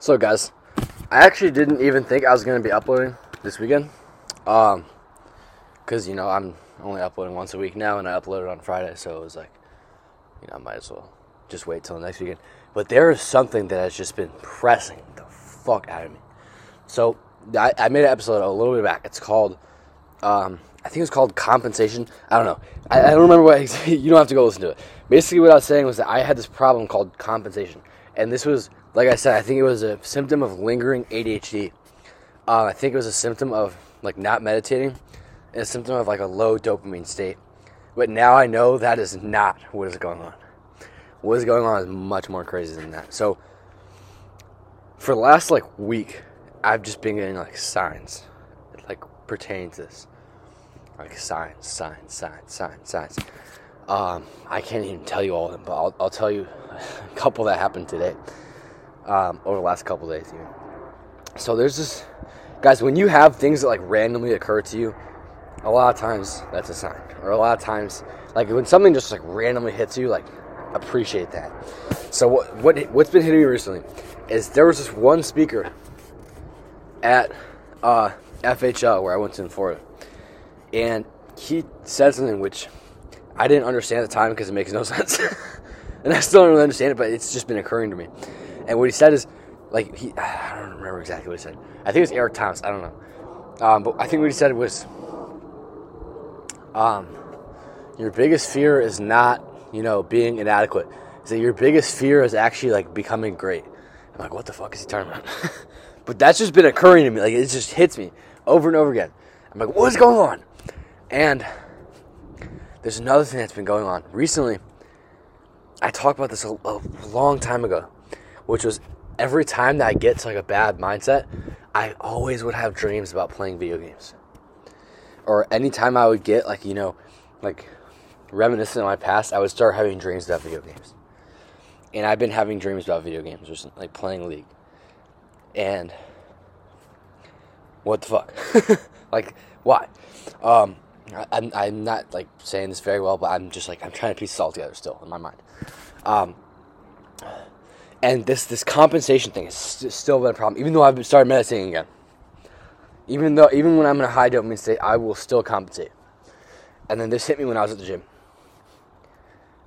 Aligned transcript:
So, 0.00 0.16
guys, 0.16 0.52
I 1.10 1.26
actually 1.26 1.50
didn't 1.50 1.80
even 1.80 2.04
think 2.04 2.24
I 2.24 2.30
was 2.32 2.44
going 2.44 2.62
to 2.62 2.66
be 2.66 2.70
uploading 2.70 3.16
this 3.42 3.58
weekend. 3.58 3.90
Um, 4.46 4.84
because, 5.84 6.06
you 6.06 6.14
know, 6.14 6.28
I'm 6.28 6.54
only 6.80 7.00
uploading 7.00 7.34
once 7.34 7.52
a 7.54 7.58
week 7.58 7.74
now, 7.74 7.98
and 7.98 8.08
I 8.08 8.12
uploaded 8.12 8.48
on 8.48 8.60
Friday, 8.60 8.92
so 8.94 9.16
it 9.16 9.24
was 9.24 9.34
like, 9.34 9.50
you 10.40 10.46
know, 10.46 10.54
I 10.54 10.58
might 10.58 10.76
as 10.76 10.90
well 10.92 11.10
just 11.48 11.66
wait 11.66 11.82
till 11.82 11.98
next 11.98 12.20
weekend. 12.20 12.38
But 12.74 12.88
there 12.88 13.10
is 13.10 13.20
something 13.20 13.66
that 13.68 13.80
has 13.80 13.96
just 13.96 14.14
been 14.14 14.30
pressing 14.40 15.02
the 15.16 15.24
fuck 15.24 15.88
out 15.88 16.06
of 16.06 16.12
me. 16.12 16.20
So, 16.86 17.16
I, 17.58 17.72
I 17.76 17.88
made 17.88 18.04
an 18.04 18.10
episode 18.10 18.40
a 18.40 18.48
little 18.48 18.74
bit 18.74 18.84
back. 18.84 19.00
It's 19.04 19.18
called, 19.18 19.58
um, 20.22 20.60
I 20.84 20.90
think 20.90 21.02
it's 21.02 21.10
called 21.10 21.34
compensation. 21.34 22.06
I 22.30 22.36
don't 22.36 22.46
know. 22.46 22.60
I, 22.88 23.00
I 23.00 23.10
don't 23.10 23.22
remember 23.22 23.42
what, 23.42 23.60
you 23.88 24.10
don't 24.10 24.18
have 24.18 24.28
to 24.28 24.34
go 24.34 24.44
listen 24.44 24.62
to 24.62 24.68
it. 24.68 24.78
Basically, 25.08 25.40
what 25.40 25.50
I 25.50 25.54
was 25.54 25.64
saying 25.64 25.86
was 25.86 25.96
that 25.96 26.08
I 26.08 26.22
had 26.22 26.38
this 26.38 26.46
problem 26.46 26.86
called 26.86 27.18
compensation. 27.18 27.82
And 28.14 28.30
this 28.30 28.46
was, 28.46 28.70
like 28.98 29.06
I 29.06 29.14
said, 29.14 29.36
I 29.36 29.42
think 29.42 29.60
it 29.60 29.62
was 29.62 29.84
a 29.84 29.96
symptom 30.02 30.42
of 30.42 30.58
lingering 30.58 31.04
ADHD. 31.04 31.70
Uh, 32.48 32.64
I 32.64 32.72
think 32.72 32.94
it 32.94 32.96
was 32.96 33.06
a 33.06 33.12
symptom 33.12 33.52
of 33.52 33.76
like 34.02 34.18
not 34.18 34.42
meditating, 34.42 34.92
and 35.52 35.62
a 35.62 35.64
symptom 35.64 35.94
of 35.94 36.08
like 36.08 36.18
a 36.18 36.26
low 36.26 36.58
dopamine 36.58 37.06
state. 37.06 37.36
But 37.94 38.10
now 38.10 38.34
I 38.34 38.48
know 38.48 38.76
that 38.76 38.98
is 38.98 39.16
not 39.16 39.56
what 39.70 39.86
is 39.86 39.96
going 39.98 40.20
on. 40.20 40.34
What 41.20 41.36
is 41.36 41.44
going 41.44 41.64
on 41.64 41.80
is 41.80 41.86
much 41.86 42.28
more 42.28 42.42
crazy 42.42 42.74
than 42.74 42.90
that. 42.90 43.14
So, 43.14 43.38
for 44.96 45.14
the 45.14 45.20
last 45.20 45.52
like 45.52 45.78
week, 45.78 46.24
I've 46.64 46.82
just 46.82 47.00
been 47.00 47.14
getting 47.14 47.36
like 47.36 47.56
signs, 47.56 48.24
like 48.88 49.04
pertaining 49.28 49.70
to 49.70 49.82
this, 49.82 50.08
like 50.98 51.16
signs, 51.16 51.68
signs, 51.68 52.12
signs, 52.12 52.52
signs, 52.52 52.88
signs. 52.90 53.16
Um, 53.86 54.24
I 54.48 54.60
can't 54.60 54.84
even 54.84 55.04
tell 55.04 55.22
you 55.22 55.36
all 55.36 55.46
of 55.46 55.52
them, 55.52 55.62
but 55.64 55.76
I'll, 55.76 55.94
I'll 56.00 56.10
tell 56.10 56.32
you 56.32 56.48
a 56.72 57.14
couple 57.14 57.44
that 57.44 57.60
happened 57.60 57.88
today, 57.88 58.16
um, 59.08 59.40
over 59.44 59.56
the 59.56 59.62
last 59.62 59.84
couple 59.84 60.08
days. 60.08 60.28
Even. 60.28 60.46
So 61.36 61.56
there's 61.56 61.76
this, 61.76 62.04
guys. 62.60 62.82
When 62.82 62.94
you 62.94 63.08
have 63.08 63.36
things 63.36 63.62
that 63.62 63.68
like 63.68 63.80
randomly 63.82 64.34
occur 64.34 64.62
to 64.62 64.78
you, 64.78 64.94
a 65.64 65.70
lot 65.70 65.92
of 65.94 66.00
times 66.00 66.42
that's 66.52 66.68
a 66.70 66.74
sign, 66.74 67.00
or 67.22 67.30
a 67.30 67.36
lot 67.36 67.56
of 67.56 67.64
times, 67.64 68.04
like 68.34 68.48
when 68.48 68.66
something 68.66 68.94
just 68.94 69.10
like 69.10 69.22
randomly 69.24 69.72
hits 69.72 69.96
you, 69.98 70.08
like 70.08 70.26
appreciate 70.74 71.30
that. 71.32 71.50
So 72.10 72.28
what 72.28 72.54
what 72.56 72.90
what's 72.90 73.10
been 73.10 73.22
hitting 73.22 73.40
me 73.40 73.46
recently 73.46 73.82
is 74.28 74.50
there 74.50 74.66
was 74.66 74.78
this 74.78 74.92
one 74.92 75.22
speaker 75.22 75.72
at 77.02 77.32
uh, 77.82 78.10
FHL 78.42 79.02
where 79.02 79.14
I 79.14 79.16
went 79.16 79.34
to 79.34 79.42
in 79.42 79.48
Florida, 79.48 79.80
and 80.72 81.04
he 81.38 81.64
said 81.84 82.14
something 82.14 82.40
which 82.40 82.68
I 83.36 83.48
didn't 83.48 83.64
understand 83.64 84.02
at 84.02 84.10
the 84.10 84.14
time 84.14 84.30
because 84.30 84.48
it 84.48 84.52
makes 84.52 84.72
no 84.72 84.82
sense, 84.84 85.18
and 86.04 86.12
I 86.12 86.20
still 86.20 86.42
don't 86.42 86.50
really 86.50 86.62
understand 86.62 86.92
it, 86.92 86.96
but 86.96 87.10
it's 87.10 87.32
just 87.32 87.46
been 87.46 87.58
occurring 87.58 87.90
to 87.90 87.96
me. 87.96 88.08
And 88.68 88.78
what 88.78 88.84
he 88.84 88.92
said 88.92 89.12
is, 89.12 89.26
like 89.70 89.96
he, 89.96 90.12
I 90.16 90.60
don't 90.60 90.76
remember 90.76 91.00
exactly 91.00 91.28
what 91.28 91.38
he 91.38 91.42
said. 91.42 91.58
I 91.80 91.86
think 91.86 91.96
it 91.96 92.00
was 92.00 92.12
Eric 92.12 92.34
Thomas. 92.34 92.62
I 92.62 92.70
don't 92.70 92.82
know, 92.82 93.66
um, 93.66 93.82
but 93.82 93.96
I 93.98 94.06
think 94.06 94.20
what 94.20 94.26
he 94.26 94.32
said 94.32 94.52
was, 94.52 94.86
um, 96.74 97.08
your 97.98 98.12
biggest 98.12 98.50
fear 98.50 98.80
is 98.80 99.00
not, 99.00 99.42
you 99.72 99.82
know, 99.82 100.02
being 100.02 100.38
inadequate. 100.38 100.86
Is 101.24 101.30
that 101.30 101.40
your 101.40 101.52
biggest 101.52 101.98
fear 101.98 102.22
is 102.22 102.34
actually 102.34 102.72
like 102.72 102.94
becoming 102.94 103.34
great. 103.34 103.64
I'm 103.64 104.20
like, 104.20 104.32
what 104.32 104.46
the 104.46 104.52
fuck 104.52 104.74
is 104.74 104.80
he 104.82 104.86
talking 104.86 105.10
about? 105.10 105.26
but 106.04 106.18
that's 106.18 106.38
just 106.38 106.54
been 106.54 106.66
occurring 106.66 107.04
to 107.04 107.10
me. 107.10 107.20
Like 107.20 107.32
it 107.32 107.46
just 107.48 107.72
hits 107.72 107.98
me 107.98 108.12
over 108.46 108.68
and 108.68 108.76
over 108.76 108.92
again. 108.92 109.10
I'm 109.52 109.58
like, 109.58 109.74
what 109.74 109.86
is 109.88 109.96
going 109.96 110.16
on? 110.16 110.44
And 111.10 111.44
there's 112.82 112.98
another 112.98 113.24
thing 113.24 113.40
that's 113.40 113.52
been 113.52 113.64
going 113.64 113.84
on 113.84 114.04
recently. 114.12 114.58
I 115.80 115.90
talked 115.90 116.18
about 116.18 116.30
this 116.30 116.44
a, 116.44 116.56
a 116.64 116.80
long 117.08 117.38
time 117.38 117.64
ago, 117.64 117.88
which 118.48 118.64
was 118.64 118.80
every 119.18 119.44
time 119.44 119.76
that 119.76 119.88
I 119.88 119.92
get 119.92 120.20
to 120.20 120.28
like 120.28 120.36
a 120.38 120.42
bad 120.42 120.78
mindset, 120.78 121.26
I 121.74 121.94
always 122.00 122.42
would 122.42 122.54
have 122.54 122.72
dreams 122.74 123.12
about 123.12 123.28
playing 123.28 123.58
video 123.58 123.76
games. 123.76 124.14
Or 125.26 125.46
anytime 125.52 125.98
I 125.98 126.06
would 126.06 126.24
get 126.24 126.46
like, 126.46 126.64
you 126.64 126.72
know, 126.72 126.96
like 127.42 127.68
reminiscent 128.32 128.82
of 128.82 128.86
my 128.86 128.96
past, 128.96 129.34
I 129.34 129.38
would 129.38 129.50
start 129.50 129.74
having 129.74 129.98
dreams 129.98 130.26
about 130.26 130.40
video 130.40 130.62
games. 130.62 130.94
And 131.92 132.06
I've 132.06 132.18
been 132.18 132.30
having 132.30 132.58
dreams 132.58 132.84
about 132.84 133.02
video 133.02 133.20
games 133.20 133.50
recently, 133.50 133.82
like 133.82 133.92
playing 133.92 134.26
League. 134.26 134.46
And 135.54 135.92
what 137.82 138.00
the 138.00 138.08
fuck? 138.08 138.80
like, 139.12 139.34
why? 139.62 139.88
Um, 140.42 140.76
I, 141.14 141.26
I'm, 141.32 141.50
I'm 141.54 141.84
not 141.84 142.14
like 142.14 142.28
saying 142.38 142.70
this 142.70 142.80
very 142.80 143.00
well, 143.00 143.18
but 143.18 143.26
I'm 143.26 143.50
just 143.50 143.68
like 143.68 143.84
I'm 143.84 143.92
trying 143.92 144.14
to 144.14 144.18
piece 144.18 144.32
this 144.32 144.40
all 144.40 144.52
together 144.52 144.72
still 144.72 144.98
in 145.02 145.10
my 145.10 145.18
mind. 145.18 145.36
Um, 146.06 146.34
and 148.02 148.26
this 148.26 148.44
this 148.46 148.62
compensation 148.62 149.32
thing 149.32 149.44
has 149.44 149.54
st- 149.54 149.92
still 149.92 150.20
been 150.20 150.30
a 150.30 150.34
problem, 150.34 150.60
even 150.60 150.72
though 150.72 150.82
I've 150.82 151.04
started 151.04 151.28
meditating 151.28 151.68
again. 151.68 151.86
Even 153.06 153.34
though 153.34 153.48
even 153.52 153.76
when 153.76 153.86
I'm 153.86 153.98
in 153.98 154.04
a 154.04 154.10
high 154.10 154.30
dopamine 154.30 154.58
state, 154.58 154.78
I 154.82 154.96
will 154.96 155.14
still 155.14 155.42
compensate. 155.42 155.90
And 156.88 157.00
then 157.00 157.10
this 157.10 157.26
hit 157.26 157.38
me 157.38 157.44
when 157.44 157.56
I 157.56 157.62
was 157.62 157.72
at 157.72 157.78
the 157.78 157.84
gym. 157.84 158.02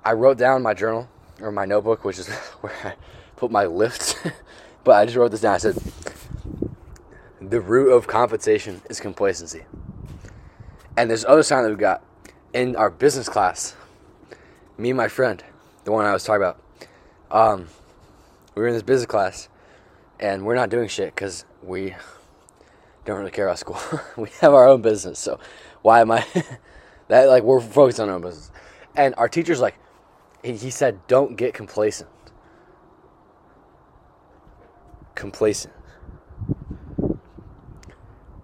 I 0.04 0.12
wrote 0.12 0.38
down 0.38 0.62
my 0.62 0.74
journal 0.74 1.08
or 1.40 1.52
my 1.52 1.64
notebook, 1.64 2.04
which 2.04 2.18
is 2.18 2.28
where 2.60 2.72
I 2.84 2.94
put 3.36 3.50
my 3.50 3.66
lifts. 3.66 4.14
but 4.84 4.92
I 4.92 5.04
just 5.04 5.16
wrote 5.16 5.30
this 5.30 5.40
down. 5.42 5.54
I 5.54 5.58
said, 5.58 5.76
"The 7.40 7.60
root 7.60 7.92
of 7.92 8.06
compensation 8.06 8.80
is 8.88 9.00
complacency." 9.00 9.64
And 10.96 11.08
there's 11.08 11.24
other 11.24 11.42
sign 11.42 11.64
that 11.64 11.70
we 11.70 11.76
got 11.76 12.02
in 12.52 12.76
our 12.76 12.90
business 12.90 13.28
class. 13.28 13.74
Me 14.78 14.90
and 14.90 14.96
my 14.96 15.08
friend, 15.08 15.42
the 15.84 15.92
one 15.92 16.04
I 16.04 16.12
was 16.12 16.24
talking 16.24 16.42
about, 16.42 16.60
um, 17.30 17.68
we 18.54 18.62
were 18.62 18.68
in 18.68 18.74
this 18.74 18.82
business 18.82 19.06
class, 19.06 19.48
and 20.20 20.44
we're 20.44 20.54
not 20.54 20.70
doing 20.70 20.88
shit 20.88 21.14
because 21.14 21.44
we 21.62 21.94
don't 23.04 23.18
really 23.18 23.30
care 23.30 23.46
about 23.46 23.58
school. 23.58 23.80
we 24.16 24.28
have 24.40 24.52
our 24.54 24.66
own 24.66 24.82
business, 24.82 25.18
so 25.18 25.38
why 25.82 26.00
am 26.00 26.10
I? 26.10 26.26
that 27.08 27.28
like 27.28 27.42
we're 27.42 27.60
focused 27.60 28.00
on 28.00 28.08
our 28.08 28.16
own 28.16 28.22
business. 28.22 28.50
And 28.94 29.14
our 29.16 29.28
teacher's 29.28 29.60
like, 29.60 29.76
he, 30.42 30.54
he 30.54 30.70
said, 30.70 31.06
don't 31.06 31.36
get 31.36 31.54
complacent. 31.54 32.10
Complacent. 35.14 35.72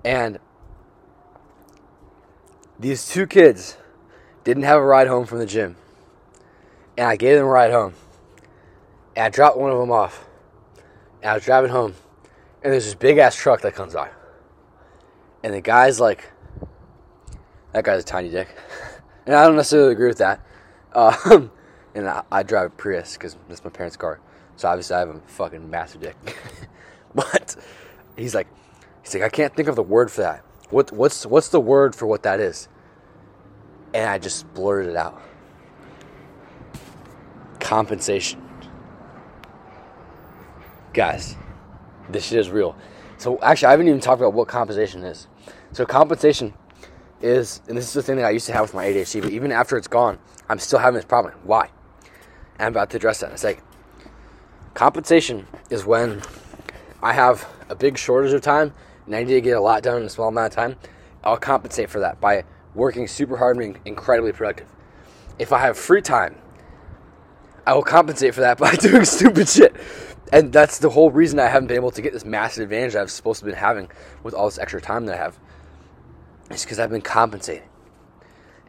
And 0.04 0.38
these 2.78 3.08
two 3.08 3.26
kids 3.26 3.76
didn't 4.44 4.62
have 4.62 4.78
a 4.78 4.84
ride 4.84 5.08
home 5.08 5.26
from 5.26 5.38
the 5.38 5.46
gym. 5.46 5.76
And 6.96 7.06
I 7.06 7.16
gave 7.16 7.36
them 7.36 7.46
a 7.46 7.48
ride 7.48 7.72
home. 7.72 7.94
And 9.18 9.24
I 9.24 9.30
dropped 9.30 9.56
one 9.56 9.72
of 9.72 9.78
them 9.78 9.90
off. 9.90 10.28
And 11.22 11.32
I 11.32 11.34
was 11.34 11.44
driving 11.44 11.72
home. 11.72 11.92
And 12.62 12.72
there's 12.72 12.84
this 12.84 12.94
big 12.94 13.18
ass 13.18 13.34
truck 13.34 13.62
that 13.62 13.74
comes 13.74 13.92
by. 13.92 14.10
And 15.42 15.52
the 15.52 15.60
guy's 15.60 15.98
like, 15.98 16.30
that 17.72 17.82
guy's 17.82 18.02
a 18.02 18.06
tiny 18.06 18.30
dick. 18.30 18.48
And 19.26 19.36
I 19.36 19.44
don't 19.44 19.56
necessarily 19.56 19.92
agree 19.92 20.08
with 20.08 20.18
that. 20.18 20.40
Um, 20.94 21.50
and 21.94 22.08
I, 22.08 22.22
I 22.32 22.42
drive 22.42 22.68
a 22.68 22.70
Prius 22.70 23.12
because 23.12 23.36
that's 23.46 23.62
my 23.62 23.68
parents' 23.68 23.94
car. 23.94 24.20
So 24.56 24.68
obviously 24.68 24.96
I 24.96 25.00
have 25.00 25.10
a 25.10 25.20
fucking 25.26 25.68
massive 25.68 26.00
dick. 26.00 26.16
but 27.14 27.54
he's 28.16 28.34
like, 28.34 28.46
he's 29.02 29.12
like, 29.12 29.24
I 29.24 29.28
can't 29.28 29.54
think 29.54 29.68
of 29.68 29.76
the 29.76 29.82
word 29.82 30.10
for 30.10 30.22
that. 30.22 30.42
What, 30.70 30.92
what's, 30.92 31.26
what's 31.26 31.50
the 31.50 31.60
word 31.60 31.94
for 31.94 32.06
what 32.06 32.22
that 32.22 32.40
is? 32.40 32.68
And 33.92 34.08
I 34.08 34.16
just 34.16 34.50
blurted 34.54 34.92
it 34.92 34.96
out. 34.96 35.20
Compensation. 37.60 38.47
Guys, 40.98 41.36
this 42.08 42.26
shit 42.26 42.40
is 42.40 42.50
real. 42.50 42.74
So 43.18 43.38
actually, 43.40 43.68
I 43.68 43.70
haven't 43.70 43.86
even 43.86 44.00
talked 44.00 44.20
about 44.20 44.32
what 44.32 44.48
compensation 44.48 45.04
is. 45.04 45.28
So 45.70 45.86
compensation 45.86 46.54
is, 47.20 47.62
and 47.68 47.78
this 47.78 47.86
is 47.86 47.92
the 47.92 48.02
thing 48.02 48.16
that 48.16 48.24
I 48.24 48.30
used 48.30 48.46
to 48.46 48.52
have 48.52 48.62
with 48.62 48.74
my 48.74 48.84
ADHD, 48.84 49.22
but 49.22 49.30
even 49.30 49.52
after 49.52 49.76
it's 49.76 49.86
gone, 49.86 50.18
I'm 50.48 50.58
still 50.58 50.80
having 50.80 50.96
this 50.96 51.04
problem. 51.04 51.34
Why? 51.44 51.70
And 52.58 52.66
I'm 52.66 52.72
about 52.72 52.90
to 52.90 52.96
address 52.96 53.20
that 53.20 53.30
a 53.30 53.38
second. 53.38 53.62
Compensation 54.74 55.46
is 55.70 55.86
when 55.86 56.20
I 57.00 57.12
have 57.12 57.46
a 57.68 57.76
big 57.76 57.96
shortage 57.96 58.32
of 58.32 58.42
time 58.42 58.74
and 59.06 59.14
I 59.14 59.22
need 59.22 59.34
to 59.34 59.40
get 59.40 59.56
a 59.56 59.60
lot 59.60 59.84
done 59.84 60.00
in 60.00 60.06
a 60.06 60.10
small 60.10 60.30
amount 60.30 60.52
of 60.52 60.56
time. 60.56 60.74
I'll 61.22 61.36
compensate 61.36 61.90
for 61.90 62.00
that 62.00 62.20
by 62.20 62.42
working 62.74 63.06
super 63.06 63.36
hard 63.36 63.56
and 63.56 63.74
being 63.74 63.84
incredibly 63.84 64.32
productive. 64.32 64.66
If 65.38 65.52
I 65.52 65.60
have 65.60 65.78
free 65.78 66.02
time, 66.02 66.40
I 67.64 67.74
will 67.74 67.82
compensate 67.82 68.34
for 68.34 68.40
that 68.40 68.58
by 68.58 68.74
doing 68.74 69.04
stupid 69.04 69.48
shit. 69.48 69.76
And 70.32 70.52
that's 70.52 70.78
the 70.78 70.90
whole 70.90 71.10
reason 71.10 71.38
I 71.38 71.46
haven't 71.46 71.68
been 71.68 71.76
able 71.76 71.90
to 71.92 72.02
get 72.02 72.12
this 72.12 72.24
massive 72.24 72.64
advantage 72.64 72.94
I've 72.94 73.10
supposed 73.10 73.40
to 73.40 73.46
be 73.46 73.52
having 73.52 73.90
with 74.22 74.34
all 74.34 74.46
this 74.46 74.58
extra 74.58 74.80
time 74.80 75.06
that 75.06 75.14
I 75.14 75.18
have. 75.18 75.38
It's 76.50 76.64
because 76.64 76.78
I've 76.78 76.90
been 76.90 77.02
compensating. 77.02 77.68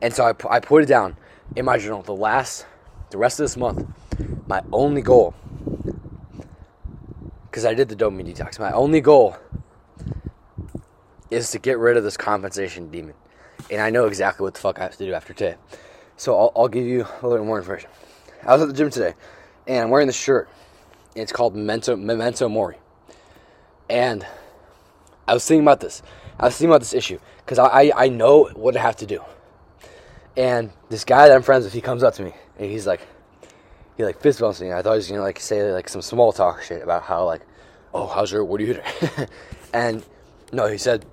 And 0.02 0.14
so 0.14 0.26
I, 0.26 0.56
I 0.56 0.60
put 0.60 0.84
it 0.84 0.88
down 0.88 1.18
in 1.56 1.66
my 1.66 1.78
journal. 1.78 2.02
The 2.02 2.16
last, 2.16 2.66
the 3.10 3.18
rest 3.18 3.40
of 3.40 3.44
this 3.44 3.58
month, 3.58 3.86
my 4.48 4.62
only 4.72 5.02
goal, 5.02 5.34
because 7.50 7.66
I 7.66 7.74
did 7.74 7.90
the 7.90 7.96
dopamine 7.96 8.34
detox, 8.34 8.60
my 8.60 8.72
only 8.72 9.02
goal 9.02 9.36
is 11.30 11.52
to 11.52 11.60
get 11.60 11.78
rid 11.78 11.98
of 11.98 12.04
this 12.04 12.18
compensation 12.18 12.90
demon. 12.90 13.14
And 13.70 13.82
I 13.82 13.90
know 13.90 14.06
exactly 14.06 14.44
what 14.46 14.54
the 14.54 14.60
fuck 14.60 14.80
I 14.80 14.84
have 14.84 14.98
to 14.98 15.06
do 15.06 15.14
after 15.14 15.34
today. 15.34 15.56
So 16.18 16.38
I'll, 16.38 16.52
I'll 16.56 16.68
give 16.68 16.86
you 16.86 17.06
a 17.22 17.28
little 17.28 17.46
more 17.46 17.60
information. 17.60 17.90
I 18.44 18.54
was 18.54 18.62
at 18.62 18.70
the 18.70 18.74
gym 18.74 18.90
today, 18.90 19.14
and 19.68 19.80
I'm 19.84 19.90
wearing 19.90 20.08
this 20.08 20.16
shirt. 20.16 20.50
It's 21.20 21.32
called 21.32 21.56
Memento, 21.56 21.96
Memento 21.96 22.50
Mori. 22.50 22.78
And 23.90 24.26
I 25.28 25.34
was 25.34 25.46
thinking 25.46 25.64
about 25.64 25.80
this. 25.80 26.02
I 26.40 26.46
was 26.46 26.56
thinking 26.56 26.72
about 26.72 26.82
this 26.82 26.94
issue 26.94 27.20
because 27.38 27.60
I, 27.60 27.66
I, 27.66 27.92
I 28.06 28.10
know 28.10 28.46
what 28.56 28.76
I 28.78 28.82
have 28.82 28.96
to 28.98 29.06
do. 29.06 29.22
And 30.38 30.72
this 30.90 31.04
guy 31.04 31.28
that 31.28 31.36
I'm 31.36 31.42
friends 31.42 31.66
with, 31.66 31.74
he 31.74 31.82
comes 31.82 32.04
up 32.04 32.14
to 32.16 32.24
me 32.24 32.34
and 32.58 32.70
he's 32.72 32.88
like, 32.88 33.02
he 33.98 34.06
like 34.06 34.22
fist 34.22 34.40
bumps 34.40 34.62
me. 34.62 34.72
I 34.72 34.82
thought 34.82 34.94
he 34.94 34.98
was 34.98 35.10
gonna 35.10 35.22
like 35.22 35.40
say 35.40 35.74
like 35.74 35.90
some 35.90 36.02
small 36.02 36.32
talk 36.32 36.64
shit 36.64 36.82
about 36.82 37.04
how 37.04 37.26
like, 37.26 37.42
oh, 37.94 38.08
how's 38.08 38.32
your 38.32 38.46
what 38.46 38.60
do 38.60 38.66
you 38.66 38.76
do? 38.76 39.26
and 39.74 40.06
no, 40.54 40.68
he 40.68 40.78
said, 40.78 41.06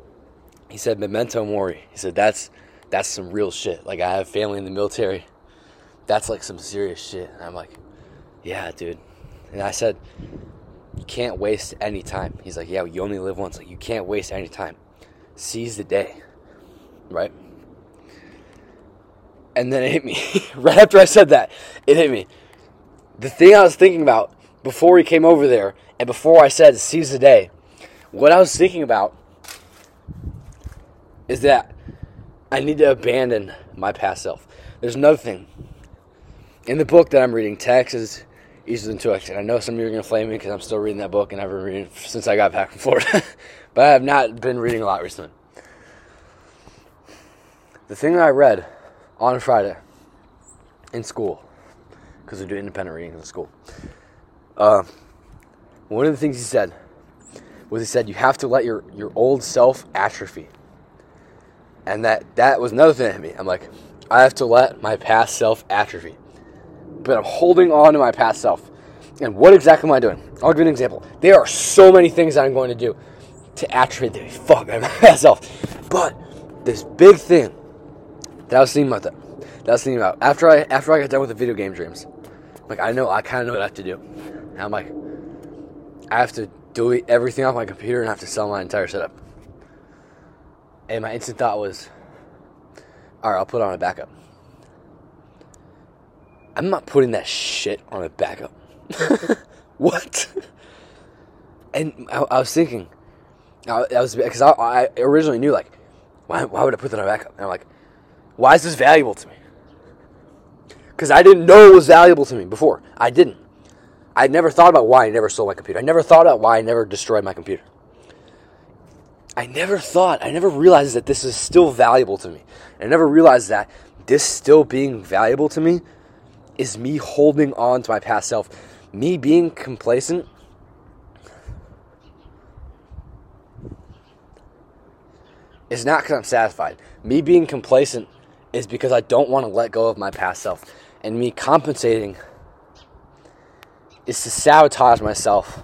he 0.70 0.78
said 0.78 0.98
memento 1.00 1.44
mori. 1.44 1.82
He 1.90 1.98
said 1.98 2.14
that's 2.14 2.50
that's 2.90 3.08
some 3.08 3.30
real 3.30 3.50
shit. 3.50 3.84
Like 3.84 4.00
I 4.00 4.12
have 4.12 4.28
family 4.28 4.58
in 4.58 4.64
the 4.64 4.70
military. 4.70 5.26
That's 6.06 6.28
like 6.28 6.42
some 6.42 6.58
serious 6.58 7.04
shit. 7.04 7.28
And 7.34 7.42
I'm 7.42 7.54
like, 7.54 7.70
yeah, 8.44 8.70
dude. 8.70 8.98
And 9.56 9.62
I 9.62 9.70
said, 9.70 9.96
you 10.98 11.04
can't 11.06 11.38
waste 11.38 11.72
any 11.80 12.02
time. 12.02 12.38
He's 12.44 12.58
like, 12.58 12.68
yeah, 12.68 12.84
you 12.84 13.02
only 13.02 13.18
live 13.18 13.38
once. 13.38 13.56
Like 13.56 13.70
you 13.70 13.78
can't 13.78 14.04
waste 14.04 14.30
any 14.30 14.48
time. 14.48 14.76
Seize 15.34 15.78
the 15.78 15.84
day, 15.84 16.20
right? 17.08 17.32
And 19.56 19.72
then 19.72 19.82
it 19.82 19.92
hit 19.92 20.04
me 20.04 20.18
right 20.56 20.76
after 20.76 20.98
I 20.98 21.06
said 21.06 21.30
that. 21.30 21.50
It 21.86 21.96
hit 21.96 22.10
me. 22.10 22.26
The 23.18 23.30
thing 23.30 23.54
I 23.54 23.62
was 23.62 23.76
thinking 23.76 24.02
about 24.02 24.30
before 24.62 24.98
he 24.98 25.04
came 25.04 25.24
over 25.24 25.46
there, 25.46 25.74
and 25.98 26.06
before 26.06 26.44
I 26.44 26.48
said 26.48 26.76
seize 26.76 27.10
the 27.10 27.18
day, 27.18 27.50
what 28.10 28.32
I 28.32 28.36
was 28.36 28.54
thinking 28.54 28.82
about 28.82 29.16
is 31.28 31.40
that 31.40 31.74
I 32.52 32.60
need 32.60 32.76
to 32.76 32.90
abandon 32.90 33.54
my 33.74 33.92
past 33.92 34.22
self. 34.22 34.46
There's 34.82 34.96
another 34.96 35.16
thing. 35.16 35.46
In 36.66 36.76
the 36.76 36.84
book 36.84 37.08
that 37.10 37.22
I'm 37.22 37.34
reading, 37.34 37.56
Taxes 37.56 38.26
Easier 38.66 38.92
Than 38.92 39.12
And 39.28 39.38
I 39.38 39.42
know 39.42 39.60
some 39.60 39.76
of 39.76 39.80
you 39.80 39.86
are 39.86 39.90
going 39.90 40.02
to 40.02 40.08
flame 40.08 40.28
me 40.28 40.34
because 40.34 40.50
I'm 40.50 40.60
still 40.60 40.78
reading 40.78 40.98
that 40.98 41.10
book 41.10 41.32
and 41.32 41.40
I've 41.40 41.50
been 41.50 41.62
reading 41.62 41.88
since 41.94 42.26
I 42.26 42.34
got 42.34 42.50
back 42.50 42.70
from 42.70 42.80
Florida. 42.80 43.22
but 43.74 43.84
I 43.84 43.88
have 43.90 44.02
not 44.02 44.40
been 44.40 44.58
reading 44.58 44.82
a 44.82 44.86
lot 44.86 45.02
recently. 45.02 45.30
The 47.86 47.94
thing 47.94 48.14
that 48.14 48.22
I 48.22 48.30
read 48.30 48.66
on 49.20 49.38
Friday 49.38 49.76
in 50.92 51.04
school, 51.04 51.44
because 52.24 52.40
we 52.40 52.46
do 52.46 52.56
independent 52.56 52.96
reading 52.96 53.12
in 53.12 53.22
school, 53.22 53.48
uh, 54.56 54.82
one 55.88 56.06
of 56.06 56.12
the 56.12 56.18
things 56.18 56.36
he 56.36 56.42
said 56.42 56.74
was 57.70 57.82
he 57.82 57.86
said 57.86 58.08
you 58.08 58.14
have 58.14 58.36
to 58.38 58.48
let 58.48 58.64
your, 58.64 58.82
your 58.96 59.12
old 59.14 59.44
self 59.44 59.84
atrophy. 59.94 60.48
And 61.86 62.04
that 62.04 62.34
that 62.34 62.60
was 62.60 62.72
another 62.72 62.92
thing 62.92 63.12
to 63.12 63.18
me. 63.20 63.32
I'm 63.38 63.46
like, 63.46 63.70
I 64.10 64.22
have 64.22 64.34
to 64.36 64.46
let 64.46 64.82
my 64.82 64.96
past 64.96 65.36
self 65.36 65.64
atrophy. 65.70 66.16
But 67.06 67.18
I'm 67.18 67.24
holding 67.24 67.70
on 67.70 67.92
to 67.92 67.98
my 67.98 68.10
past 68.10 68.40
self. 68.40 68.68
And 69.20 69.34
what 69.34 69.54
exactly 69.54 69.88
am 69.88 69.94
I 69.94 70.00
doing? 70.00 70.20
I'll 70.42 70.52
give 70.52 70.58
you 70.58 70.64
an 70.64 70.68
example. 70.68 71.04
There 71.20 71.36
are 71.36 71.46
so 71.46 71.92
many 71.92 72.10
things 72.10 72.36
I'm 72.36 72.52
going 72.52 72.68
to 72.68 72.74
do 72.74 72.96
to 73.54 73.74
atrophy 73.74 74.08
the 74.08 74.28
fuck 74.28 74.66
my 74.66 74.80
past 75.00 75.22
self. 75.22 75.88
But 75.88 76.14
this 76.64 76.82
big 76.82 77.16
thing 77.16 77.54
that 78.48 78.56
I 78.56 78.60
was 78.60 78.72
thinking 78.72 78.92
about 78.92 79.04
that, 79.04 79.14
that 79.40 79.68
I 79.68 79.72
was 79.72 79.84
thinking 79.84 79.98
about 79.98 80.18
after 80.20 80.50
I 80.50 80.62
after 80.62 80.92
I 80.92 81.00
got 81.00 81.10
done 81.10 81.20
with 81.20 81.30
the 81.30 81.34
video 81.34 81.54
game 81.54 81.72
dreams, 81.72 82.06
like 82.68 82.80
I 82.80 82.92
know 82.92 83.08
I 83.08 83.22
kind 83.22 83.42
of 83.42 83.46
know 83.46 83.52
what 83.54 83.62
I 83.62 83.66
have 83.66 83.74
to 83.74 83.82
do. 83.82 83.94
And 83.94 84.60
I'm 84.60 84.70
like, 84.70 84.92
I 86.10 86.18
have 86.18 86.32
to 86.32 86.48
delete 86.74 87.04
everything 87.08 87.44
off 87.44 87.54
my 87.54 87.64
computer 87.64 88.00
and 88.00 88.08
I 88.08 88.12
have 88.12 88.20
to 88.20 88.26
sell 88.26 88.48
my 88.48 88.60
entire 88.60 88.88
setup. 88.88 89.16
And 90.88 91.02
my 91.02 91.14
instant 91.14 91.38
thought 91.38 91.58
was, 91.58 91.88
all 93.22 93.30
right, 93.30 93.38
I'll 93.38 93.46
put 93.46 93.62
on 93.62 93.72
a 93.72 93.78
backup. 93.78 94.10
I'm 96.56 96.70
not 96.70 96.86
putting 96.86 97.10
that 97.10 97.26
shit 97.26 97.80
on 97.90 98.02
a 98.02 98.08
backup. 98.08 98.50
what? 99.78 100.26
And 101.74 102.08
I, 102.10 102.24
I, 102.30 102.38
was 102.38 102.52
thinking, 102.52 102.88
I, 103.68 103.84
I 103.94 104.00
was 104.00 104.16
because 104.16 104.40
I, 104.40 104.50
I, 104.52 104.88
originally 104.96 105.38
knew 105.38 105.52
like, 105.52 105.70
why, 106.26 106.44
why 106.44 106.64
would 106.64 106.72
I 106.72 106.78
put 106.78 106.90
that 106.92 106.98
on 106.98 107.04
a 107.04 107.08
backup? 107.08 107.32
And 107.32 107.42
I'm 107.42 107.48
like, 107.48 107.66
why 108.36 108.54
is 108.54 108.62
this 108.62 108.74
valuable 108.74 109.14
to 109.14 109.28
me? 109.28 109.34
Because 110.88 111.10
I 111.10 111.22
didn't 111.22 111.44
know 111.44 111.70
it 111.70 111.74
was 111.74 111.86
valuable 111.86 112.24
to 112.24 112.34
me 112.34 112.46
before. 112.46 112.82
I 112.96 113.10
didn't. 113.10 113.36
I 114.16 114.28
never 114.28 114.50
thought 114.50 114.70
about 114.70 114.88
why 114.88 115.04
I 115.04 115.10
never 115.10 115.28
sold 115.28 115.48
my 115.48 115.54
computer. 115.54 115.78
I 115.78 115.82
never 115.82 116.02
thought 116.02 116.22
about 116.22 116.40
why 116.40 116.56
I 116.56 116.62
never 116.62 116.86
destroyed 116.86 117.22
my 117.22 117.34
computer. 117.34 117.62
I 119.36 119.46
never 119.46 119.76
thought, 119.76 120.24
I 120.24 120.30
never 120.30 120.48
realized 120.48 120.96
that 120.96 121.04
this 121.04 121.22
is 121.22 121.36
still 121.36 121.70
valuable 121.70 122.16
to 122.18 122.30
me. 122.30 122.42
I 122.80 122.86
never 122.86 123.06
realized 123.06 123.50
that 123.50 123.68
this 124.06 124.22
still 124.22 124.64
being 124.64 125.02
valuable 125.02 125.50
to 125.50 125.60
me 125.60 125.82
is 126.58 126.78
me 126.78 126.96
holding 126.96 127.52
on 127.54 127.82
to 127.82 127.90
my 127.90 128.00
past 128.00 128.28
self. 128.28 128.48
Me 128.92 129.16
being 129.16 129.50
complacent 129.50 130.26
is 135.70 135.84
not 135.84 136.02
because 136.02 136.16
I'm 136.16 136.24
satisfied. 136.24 136.76
Me 137.02 137.20
being 137.20 137.46
complacent 137.46 138.08
is 138.52 138.66
because 138.66 138.92
I 138.92 139.00
don't 139.00 139.28
want 139.28 139.44
to 139.44 139.48
let 139.48 139.70
go 139.70 139.88
of 139.88 139.98
my 139.98 140.10
past 140.10 140.42
self. 140.42 140.64
And 141.02 141.18
me 141.18 141.30
compensating 141.30 142.16
is 144.06 144.22
to 144.22 144.30
sabotage 144.30 145.00
myself 145.00 145.62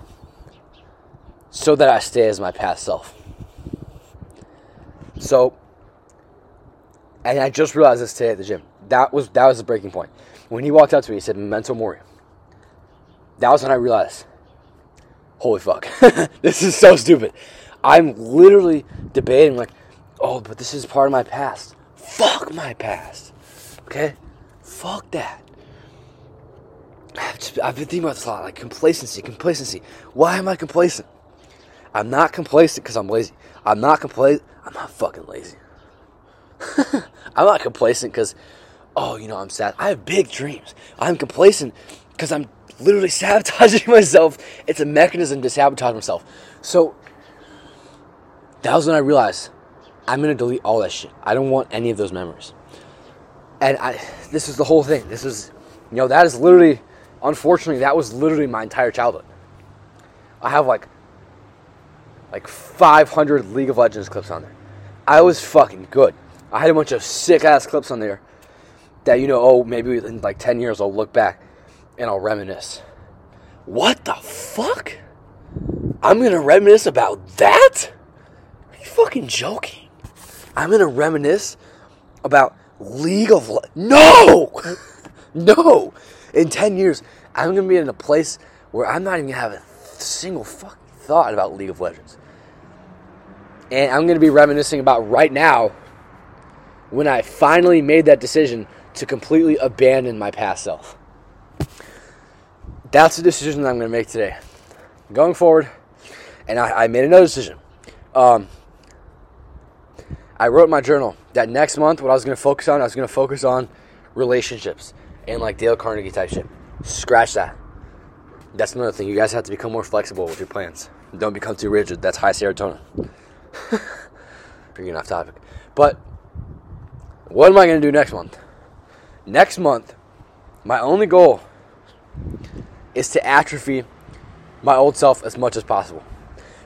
so 1.50 1.76
that 1.76 1.88
I 1.88 1.98
stay 2.00 2.28
as 2.28 2.40
my 2.40 2.50
past 2.50 2.84
self. 2.84 3.14
So, 5.18 5.54
and 7.24 7.38
I 7.38 7.50
just 7.50 7.76
realized 7.76 8.02
this 8.02 8.12
today 8.12 8.30
at 8.30 8.38
the 8.38 8.44
gym. 8.44 8.62
That 8.88 9.12
was 9.12 9.28
that 9.30 9.46
was 9.46 9.58
the 9.58 9.64
breaking 9.64 9.92
point. 9.92 10.10
When 10.52 10.64
he 10.64 10.70
walked 10.70 10.92
up 10.92 11.02
to 11.04 11.10
me, 11.10 11.16
he 11.16 11.20
said, 11.20 11.38
"Memento 11.38 11.72
mori." 11.72 12.00
That 13.38 13.50
was 13.50 13.62
when 13.62 13.72
I 13.72 13.76
realized, 13.76 14.26
holy 15.38 15.60
fuck, 15.60 15.88
this 16.42 16.62
is 16.62 16.76
so 16.76 16.94
stupid. 16.94 17.32
I'm 17.82 18.14
literally 18.18 18.84
debating 19.14 19.56
like, 19.56 19.70
oh, 20.20 20.42
but 20.42 20.58
this 20.58 20.74
is 20.74 20.84
part 20.84 21.08
of 21.08 21.12
my 21.12 21.22
past. 21.22 21.74
Fuck 21.96 22.52
my 22.52 22.74
past. 22.74 23.32
Okay, 23.86 24.12
fuck 24.62 25.10
that. 25.12 25.42
I've 27.16 27.74
been 27.74 27.86
thinking 27.86 28.00
about 28.00 28.16
this 28.16 28.26
a 28.26 28.28
lot, 28.28 28.44
like 28.44 28.54
complacency, 28.54 29.22
complacency. 29.22 29.80
Why 30.12 30.36
am 30.36 30.48
I 30.48 30.56
complacent? 30.56 31.08
I'm 31.94 32.10
not 32.10 32.34
complacent 32.34 32.84
because 32.84 32.96
I'm 32.96 33.08
lazy. 33.08 33.32
I'm 33.64 33.80
not 33.80 34.02
complacent. 34.02 34.42
I'm 34.66 34.74
not 34.74 34.90
fucking 34.90 35.24
lazy. 35.24 35.56
I'm 37.34 37.46
not 37.46 37.60
complacent 37.62 38.12
because, 38.12 38.34
oh, 38.96 39.16
you 39.16 39.28
know, 39.28 39.36
I'm 39.36 39.50
sad. 39.50 39.74
I 39.78 39.88
have 39.88 40.04
big 40.04 40.30
dreams. 40.30 40.74
I'm 40.98 41.16
complacent 41.16 41.74
because 42.12 42.32
I'm 42.32 42.48
literally 42.80 43.08
sabotaging 43.22 43.90
myself. 43.90 44.38
It's 44.66 44.80
a 44.80 44.86
mechanism 44.86 45.42
to 45.42 45.50
sabotage 45.50 45.94
myself. 45.94 46.24
So 46.60 46.94
that 48.62 48.74
was 48.74 48.86
when 48.86 48.94
I 48.94 49.00
realized 49.00 49.50
I'm 50.06 50.20
gonna 50.20 50.34
delete 50.34 50.62
all 50.64 50.80
that 50.80 50.92
shit. 50.92 51.10
I 51.22 51.34
don't 51.34 51.50
want 51.50 51.68
any 51.70 51.90
of 51.90 51.96
those 51.96 52.12
memories. 52.12 52.52
And 53.60 53.78
I, 53.78 53.92
this 54.30 54.48
is 54.48 54.56
the 54.56 54.64
whole 54.64 54.82
thing. 54.82 55.08
This 55.08 55.24
is, 55.24 55.52
you 55.90 55.96
know, 55.96 56.08
that 56.08 56.26
is 56.26 56.38
literally, 56.38 56.80
unfortunately, 57.22 57.80
that 57.80 57.96
was 57.96 58.12
literally 58.12 58.48
my 58.48 58.64
entire 58.64 58.90
childhood. 58.90 59.24
I 60.40 60.50
have 60.50 60.66
like 60.66 60.88
like 62.32 62.48
500 62.48 63.52
League 63.52 63.68
of 63.68 63.76
Legends 63.76 64.08
clips 64.08 64.30
on 64.30 64.42
there. 64.42 64.56
I 65.06 65.20
was 65.20 65.44
fucking 65.44 65.88
good. 65.90 66.14
I 66.50 66.60
had 66.60 66.70
a 66.70 66.74
bunch 66.74 66.92
of 66.92 67.02
sick 67.02 67.44
ass 67.44 67.66
clips 67.66 67.90
on 67.90 68.00
there 68.00 68.20
that, 69.04 69.20
you 69.20 69.26
know, 69.26 69.40
oh, 69.40 69.64
maybe 69.64 69.96
in 69.98 70.20
like 70.20 70.38
10 70.38 70.60
years 70.60 70.80
I'll 70.80 70.92
look 70.92 71.12
back 71.12 71.42
and 71.98 72.08
I'll 72.08 72.20
reminisce. 72.20 72.82
What 73.66 74.04
the 74.04 74.14
fuck? 74.14 74.98
I'm 76.02 76.20
gonna 76.22 76.40
reminisce 76.40 76.86
about 76.86 77.36
that? 77.36 77.92
Are 78.70 78.78
you 78.78 78.84
fucking 78.84 79.28
joking? 79.28 79.88
I'm 80.56 80.70
gonna 80.70 80.86
reminisce 80.86 81.56
about 82.24 82.56
League 82.80 83.30
of 83.30 83.48
Le- 83.48 83.68
No! 83.74 84.50
no! 85.34 85.94
In 86.34 86.48
10 86.48 86.76
years, 86.76 87.02
I'm 87.34 87.54
gonna 87.54 87.68
be 87.68 87.76
in 87.76 87.88
a 87.88 87.92
place 87.92 88.38
where 88.72 88.86
I'm 88.86 89.04
not 89.04 89.18
even 89.18 89.30
gonna 89.30 89.40
have 89.40 89.52
a 89.52 89.62
single 90.00 90.44
fucking 90.44 90.78
thought 91.00 91.32
about 91.32 91.56
League 91.56 91.70
of 91.70 91.80
Legends. 91.80 92.16
And 93.70 93.90
I'm 93.90 94.06
to 94.06 94.20
be 94.20 94.30
reminiscing 94.30 94.80
about 94.80 95.08
right 95.08 95.32
now 95.32 95.68
when 96.90 97.06
I 97.06 97.22
finally 97.22 97.80
made 97.80 98.04
that 98.04 98.20
decision 98.20 98.66
to 98.94 99.06
completely 99.06 99.56
abandon 99.56 100.18
my 100.18 100.30
past 100.30 100.64
self. 100.64 100.96
That's 102.90 103.16
the 103.16 103.22
decision 103.22 103.62
that 103.62 103.70
I'm 103.70 103.78
going 103.78 103.90
to 103.90 103.96
make 103.96 104.08
today. 104.08 104.36
Going 105.12 105.34
forward, 105.34 105.70
and 106.46 106.58
I, 106.58 106.84
I 106.84 106.86
made 106.88 107.04
another 107.04 107.24
decision. 107.24 107.58
Um, 108.14 108.48
I 110.38 110.48
wrote 110.48 110.64
in 110.64 110.70
my 110.70 110.80
journal 110.80 111.16
that 111.32 111.48
next 111.48 111.78
month, 111.78 112.02
what 112.02 112.10
I 112.10 112.14
was 112.14 112.24
going 112.24 112.36
to 112.36 112.42
focus 112.42 112.68
on, 112.68 112.80
I 112.80 112.84
was 112.84 112.94
going 112.94 113.06
to 113.06 113.12
focus 113.12 113.44
on 113.44 113.68
relationships 114.14 114.92
and 115.28 115.40
like 115.40 115.56
Dale 115.56 115.76
Carnegie 115.76 116.10
type 116.10 116.30
shit. 116.30 116.46
Scratch 116.82 117.34
that. 117.34 117.56
That's 118.54 118.74
another 118.74 118.92
thing. 118.92 119.08
You 119.08 119.14
guys 119.14 119.32
have 119.32 119.44
to 119.44 119.50
become 119.50 119.72
more 119.72 119.84
flexible 119.84 120.26
with 120.26 120.38
your 120.38 120.48
plans. 120.48 120.90
Don't 121.16 121.32
become 121.32 121.56
too 121.56 121.70
rigid. 121.70 122.02
That's 122.02 122.18
high 122.18 122.32
serotonin. 122.32 122.80
Bringing 124.74 124.96
off 124.96 125.06
topic. 125.06 125.34
But 125.74 125.98
what 127.28 127.50
am 127.50 127.58
I 127.58 127.66
going 127.66 127.80
to 127.80 127.86
do 127.86 127.92
next 127.92 128.12
month? 128.12 128.38
Next 129.26 129.58
month, 129.58 129.94
my 130.64 130.80
only 130.80 131.06
goal 131.06 131.40
is 132.94 133.08
to 133.10 133.26
atrophy 133.26 133.84
my 134.62 134.74
old 134.76 134.96
self 134.96 135.24
as 135.24 135.36
much 135.36 135.56
as 135.56 135.64
possible. 135.64 136.02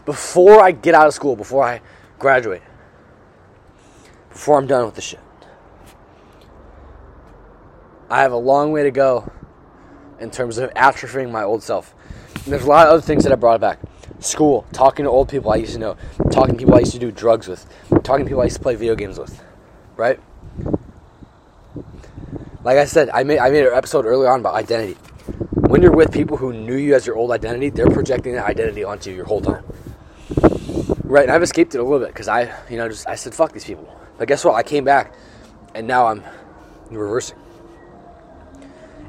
before 0.07 0.63
I 0.63 0.71
get 0.71 0.95
out 0.95 1.09
of 1.09 1.15
school, 1.15 1.37
before 1.37 1.65
I 1.65 1.83
graduate, 2.19 2.63
before 4.31 4.57
I'm 4.57 4.67
done 4.67 4.87
with 4.87 4.95
the 4.95 5.03
shit. 5.03 5.21
I 8.09 8.23
have 8.23 8.33
a 8.33 8.37
long 8.37 8.71
way 8.71 8.85
to 8.85 8.93
go 8.93 9.31
in 10.21 10.31
terms 10.31 10.59
of 10.59 10.73
atrophying 10.75 11.33
my 11.33 11.43
old 11.43 11.63
self. 11.63 11.93
And 12.45 12.53
there's 12.53 12.63
a 12.63 12.69
lot 12.69 12.87
of 12.87 12.93
other 12.93 13.03
things 13.03 13.25
that 13.25 13.33
I 13.33 13.35
brought 13.35 13.61
back. 13.61 13.81
School, 14.21 14.65
talking 14.73 15.05
to 15.05 15.11
old 15.11 15.29
people 15.29 15.51
I 15.51 15.57
used 15.57 15.73
to 15.73 15.79
know, 15.79 15.97
talking 16.31 16.55
to 16.55 16.59
people 16.59 16.77
I 16.77 16.81
used 16.81 16.93
to 16.93 16.99
do 17.01 17.11
drugs 17.11 17.49
with, 17.49 17.67
talking 18.05 18.25
to 18.25 18.29
people 18.29 18.41
I 18.41 18.45
used 18.45 18.57
to 18.57 18.63
play 18.63 18.77
video 18.77 18.95
games 18.95 19.19
with, 19.19 19.43
right? 19.97 20.21
Like 22.67 22.79
I 22.79 22.85
said, 22.85 23.11
I 23.11 23.23
made 23.23 23.39
I 23.39 23.49
made 23.51 23.65
an 23.65 23.73
episode 23.73 24.07
earlier 24.07 24.29
on 24.29 24.41
about 24.41 24.55
identity. 24.55 24.95
When 25.69 25.83
you're 25.83 25.93
with 25.93 26.11
people 26.11 26.37
who 26.37 26.53
knew 26.53 26.75
you 26.75 26.97
as 26.97 27.07
your 27.07 27.15
old 27.15 27.31
identity, 27.31 27.71
they're 27.71 27.87
projecting 27.87 28.33
that 28.33 28.45
identity 28.45 28.83
onto 28.83 29.09
you 29.09 29.15
your 29.15 29.25
whole 29.25 29.41
time. 29.41 29.63
Right, 31.05 31.23
and 31.23 31.31
I've 31.31 31.45
escaped 31.45 31.77
it 31.77 31.79
a 31.79 31.85
little 31.85 32.01
bit 32.01 32.09
because 32.09 32.27
I, 32.27 32.53
you 32.69 32.77
know, 32.77 32.89
just 32.89 33.07
I 33.07 33.15
said 33.15 33.37
fuck 33.37 33.53
these 33.53 33.65
people. 33.65 33.89
But 34.19 34.27
guess 34.27 34.45
what? 34.45 34.57
I 34.57 34.65
came 34.65 34.83
back, 34.83 35.15
and 35.77 35.87
now 35.87 36.09
I'm 36.09 36.25
reversing. 36.91 37.39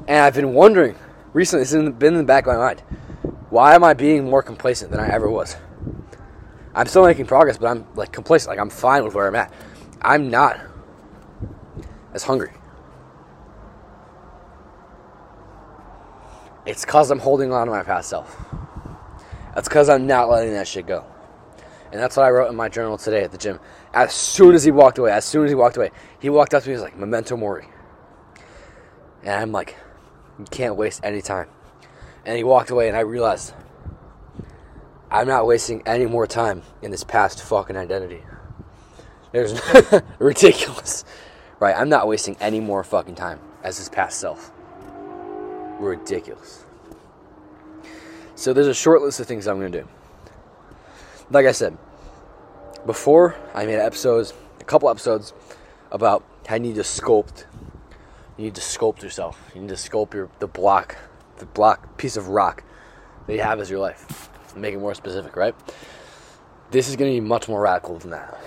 And 0.06 0.18
I've 0.18 0.34
been 0.34 0.54
wondering 0.54 0.94
recently, 1.32 1.62
it's 1.62 1.72
been 1.72 2.14
in 2.14 2.18
the 2.18 2.22
back 2.22 2.46
of 2.46 2.54
my 2.54 2.58
mind, 2.58 2.82
why 3.50 3.74
am 3.74 3.82
I 3.82 3.92
being 3.92 4.30
more 4.30 4.40
complacent 4.44 4.92
than 4.92 5.00
I 5.00 5.08
ever 5.08 5.28
was? 5.28 5.56
I'm 6.76 6.86
still 6.86 7.04
making 7.04 7.26
progress, 7.26 7.58
but 7.58 7.66
I'm 7.66 7.88
like 7.96 8.12
complacent. 8.12 8.50
Like 8.50 8.60
I'm 8.60 8.70
fine 8.70 9.02
with 9.02 9.14
where 9.14 9.26
I'm 9.26 9.34
at. 9.34 9.52
I'm 10.00 10.30
not 10.30 10.60
as 12.14 12.22
hungry. 12.22 12.52
It's 16.68 16.84
because 16.84 17.10
I'm 17.10 17.18
holding 17.18 17.50
on 17.50 17.66
to 17.66 17.70
my 17.70 17.82
past 17.82 18.10
self. 18.10 18.44
That's 19.54 19.66
because 19.66 19.88
I'm 19.88 20.06
not 20.06 20.28
letting 20.28 20.52
that 20.52 20.68
shit 20.68 20.86
go. 20.86 21.02
And 21.90 21.98
that's 21.98 22.14
what 22.14 22.26
I 22.26 22.30
wrote 22.30 22.50
in 22.50 22.56
my 22.56 22.68
journal 22.68 22.98
today 22.98 23.24
at 23.24 23.32
the 23.32 23.38
gym. 23.38 23.58
As 23.94 24.12
soon 24.12 24.54
as 24.54 24.64
he 24.64 24.70
walked 24.70 24.98
away, 24.98 25.10
as 25.10 25.24
soon 25.24 25.46
as 25.46 25.50
he 25.50 25.54
walked 25.54 25.78
away, 25.78 25.92
he 26.20 26.28
walked 26.28 26.52
up 26.52 26.62
to 26.62 26.68
me 26.68 26.74
and 26.74 26.82
was 26.82 26.90
like, 26.90 26.98
Memento 26.98 27.38
Mori. 27.38 27.66
And 29.22 29.30
I'm 29.30 29.50
like, 29.50 29.76
you 30.38 30.44
can't 30.50 30.76
waste 30.76 31.00
any 31.02 31.22
time. 31.22 31.48
And 32.26 32.36
he 32.36 32.44
walked 32.44 32.68
away, 32.68 32.88
and 32.88 32.98
I 32.98 33.00
realized 33.00 33.54
I'm 35.10 35.26
not 35.26 35.46
wasting 35.46 35.82
any 35.86 36.04
more 36.04 36.26
time 36.26 36.60
in 36.82 36.90
this 36.90 37.02
past 37.02 37.42
fucking 37.42 37.78
identity. 37.78 38.22
There's 39.32 39.58
ridiculous. 40.18 41.06
Right, 41.60 41.74
I'm 41.74 41.88
not 41.88 42.06
wasting 42.06 42.36
any 42.40 42.60
more 42.60 42.84
fucking 42.84 43.14
time 43.14 43.40
as 43.64 43.78
his 43.78 43.88
past 43.88 44.20
self. 44.20 44.52
Ridiculous. 45.78 46.64
So 48.34 48.52
there's 48.52 48.66
a 48.66 48.74
short 48.74 49.02
list 49.02 49.20
of 49.20 49.26
things 49.26 49.46
I'm 49.46 49.56
gonna 49.56 49.70
do. 49.70 49.88
Like 51.30 51.46
I 51.46 51.52
said, 51.52 51.76
before 52.86 53.36
I 53.54 53.66
made 53.66 53.78
episodes, 53.78 54.32
a 54.60 54.64
couple 54.64 54.88
episodes 54.88 55.32
about 55.90 56.24
how 56.46 56.54
you 56.54 56.60
need 56.60 56.74
to 56.76 56.82
sculpt 56.82 57.44
you 58.38 58.44
need 58.44 58.54
to 58.54 58.60
sculpt 58.60 59.02
yourself. 59.02 59.50
You 59.52 59.62
need 59.62 59.68
to 59.70 59.74
sculpt 59.74 60.14
your 60.14 60.30
the 60.38 60.46
block, 60.46 60.96
the 61.38 61.46
block 61.46 61.98
piece 61.98 62.16
of 62.16 62.28
rock 62.28 62.62
that 63.26 63.34
you 63.34 63.40
have 63.40 63.60
as 63.60 63.68
your 63.68 63.80
life. 63.80 64.30
Make 64.56 64.74
it 64.74 64.78
more 64.78 64.94
specific, 64.94 65.34
right? 65.34 65.56
This 66.70 66.88
is 66.88 66.94
going 66.94 67.12
to 67.12 67.20
be 67.20 67.26
much 67.26 67.48
more 67.48 67.62
radical 67.62 67.98
than 67.98 68.10
that. 68.10 68.38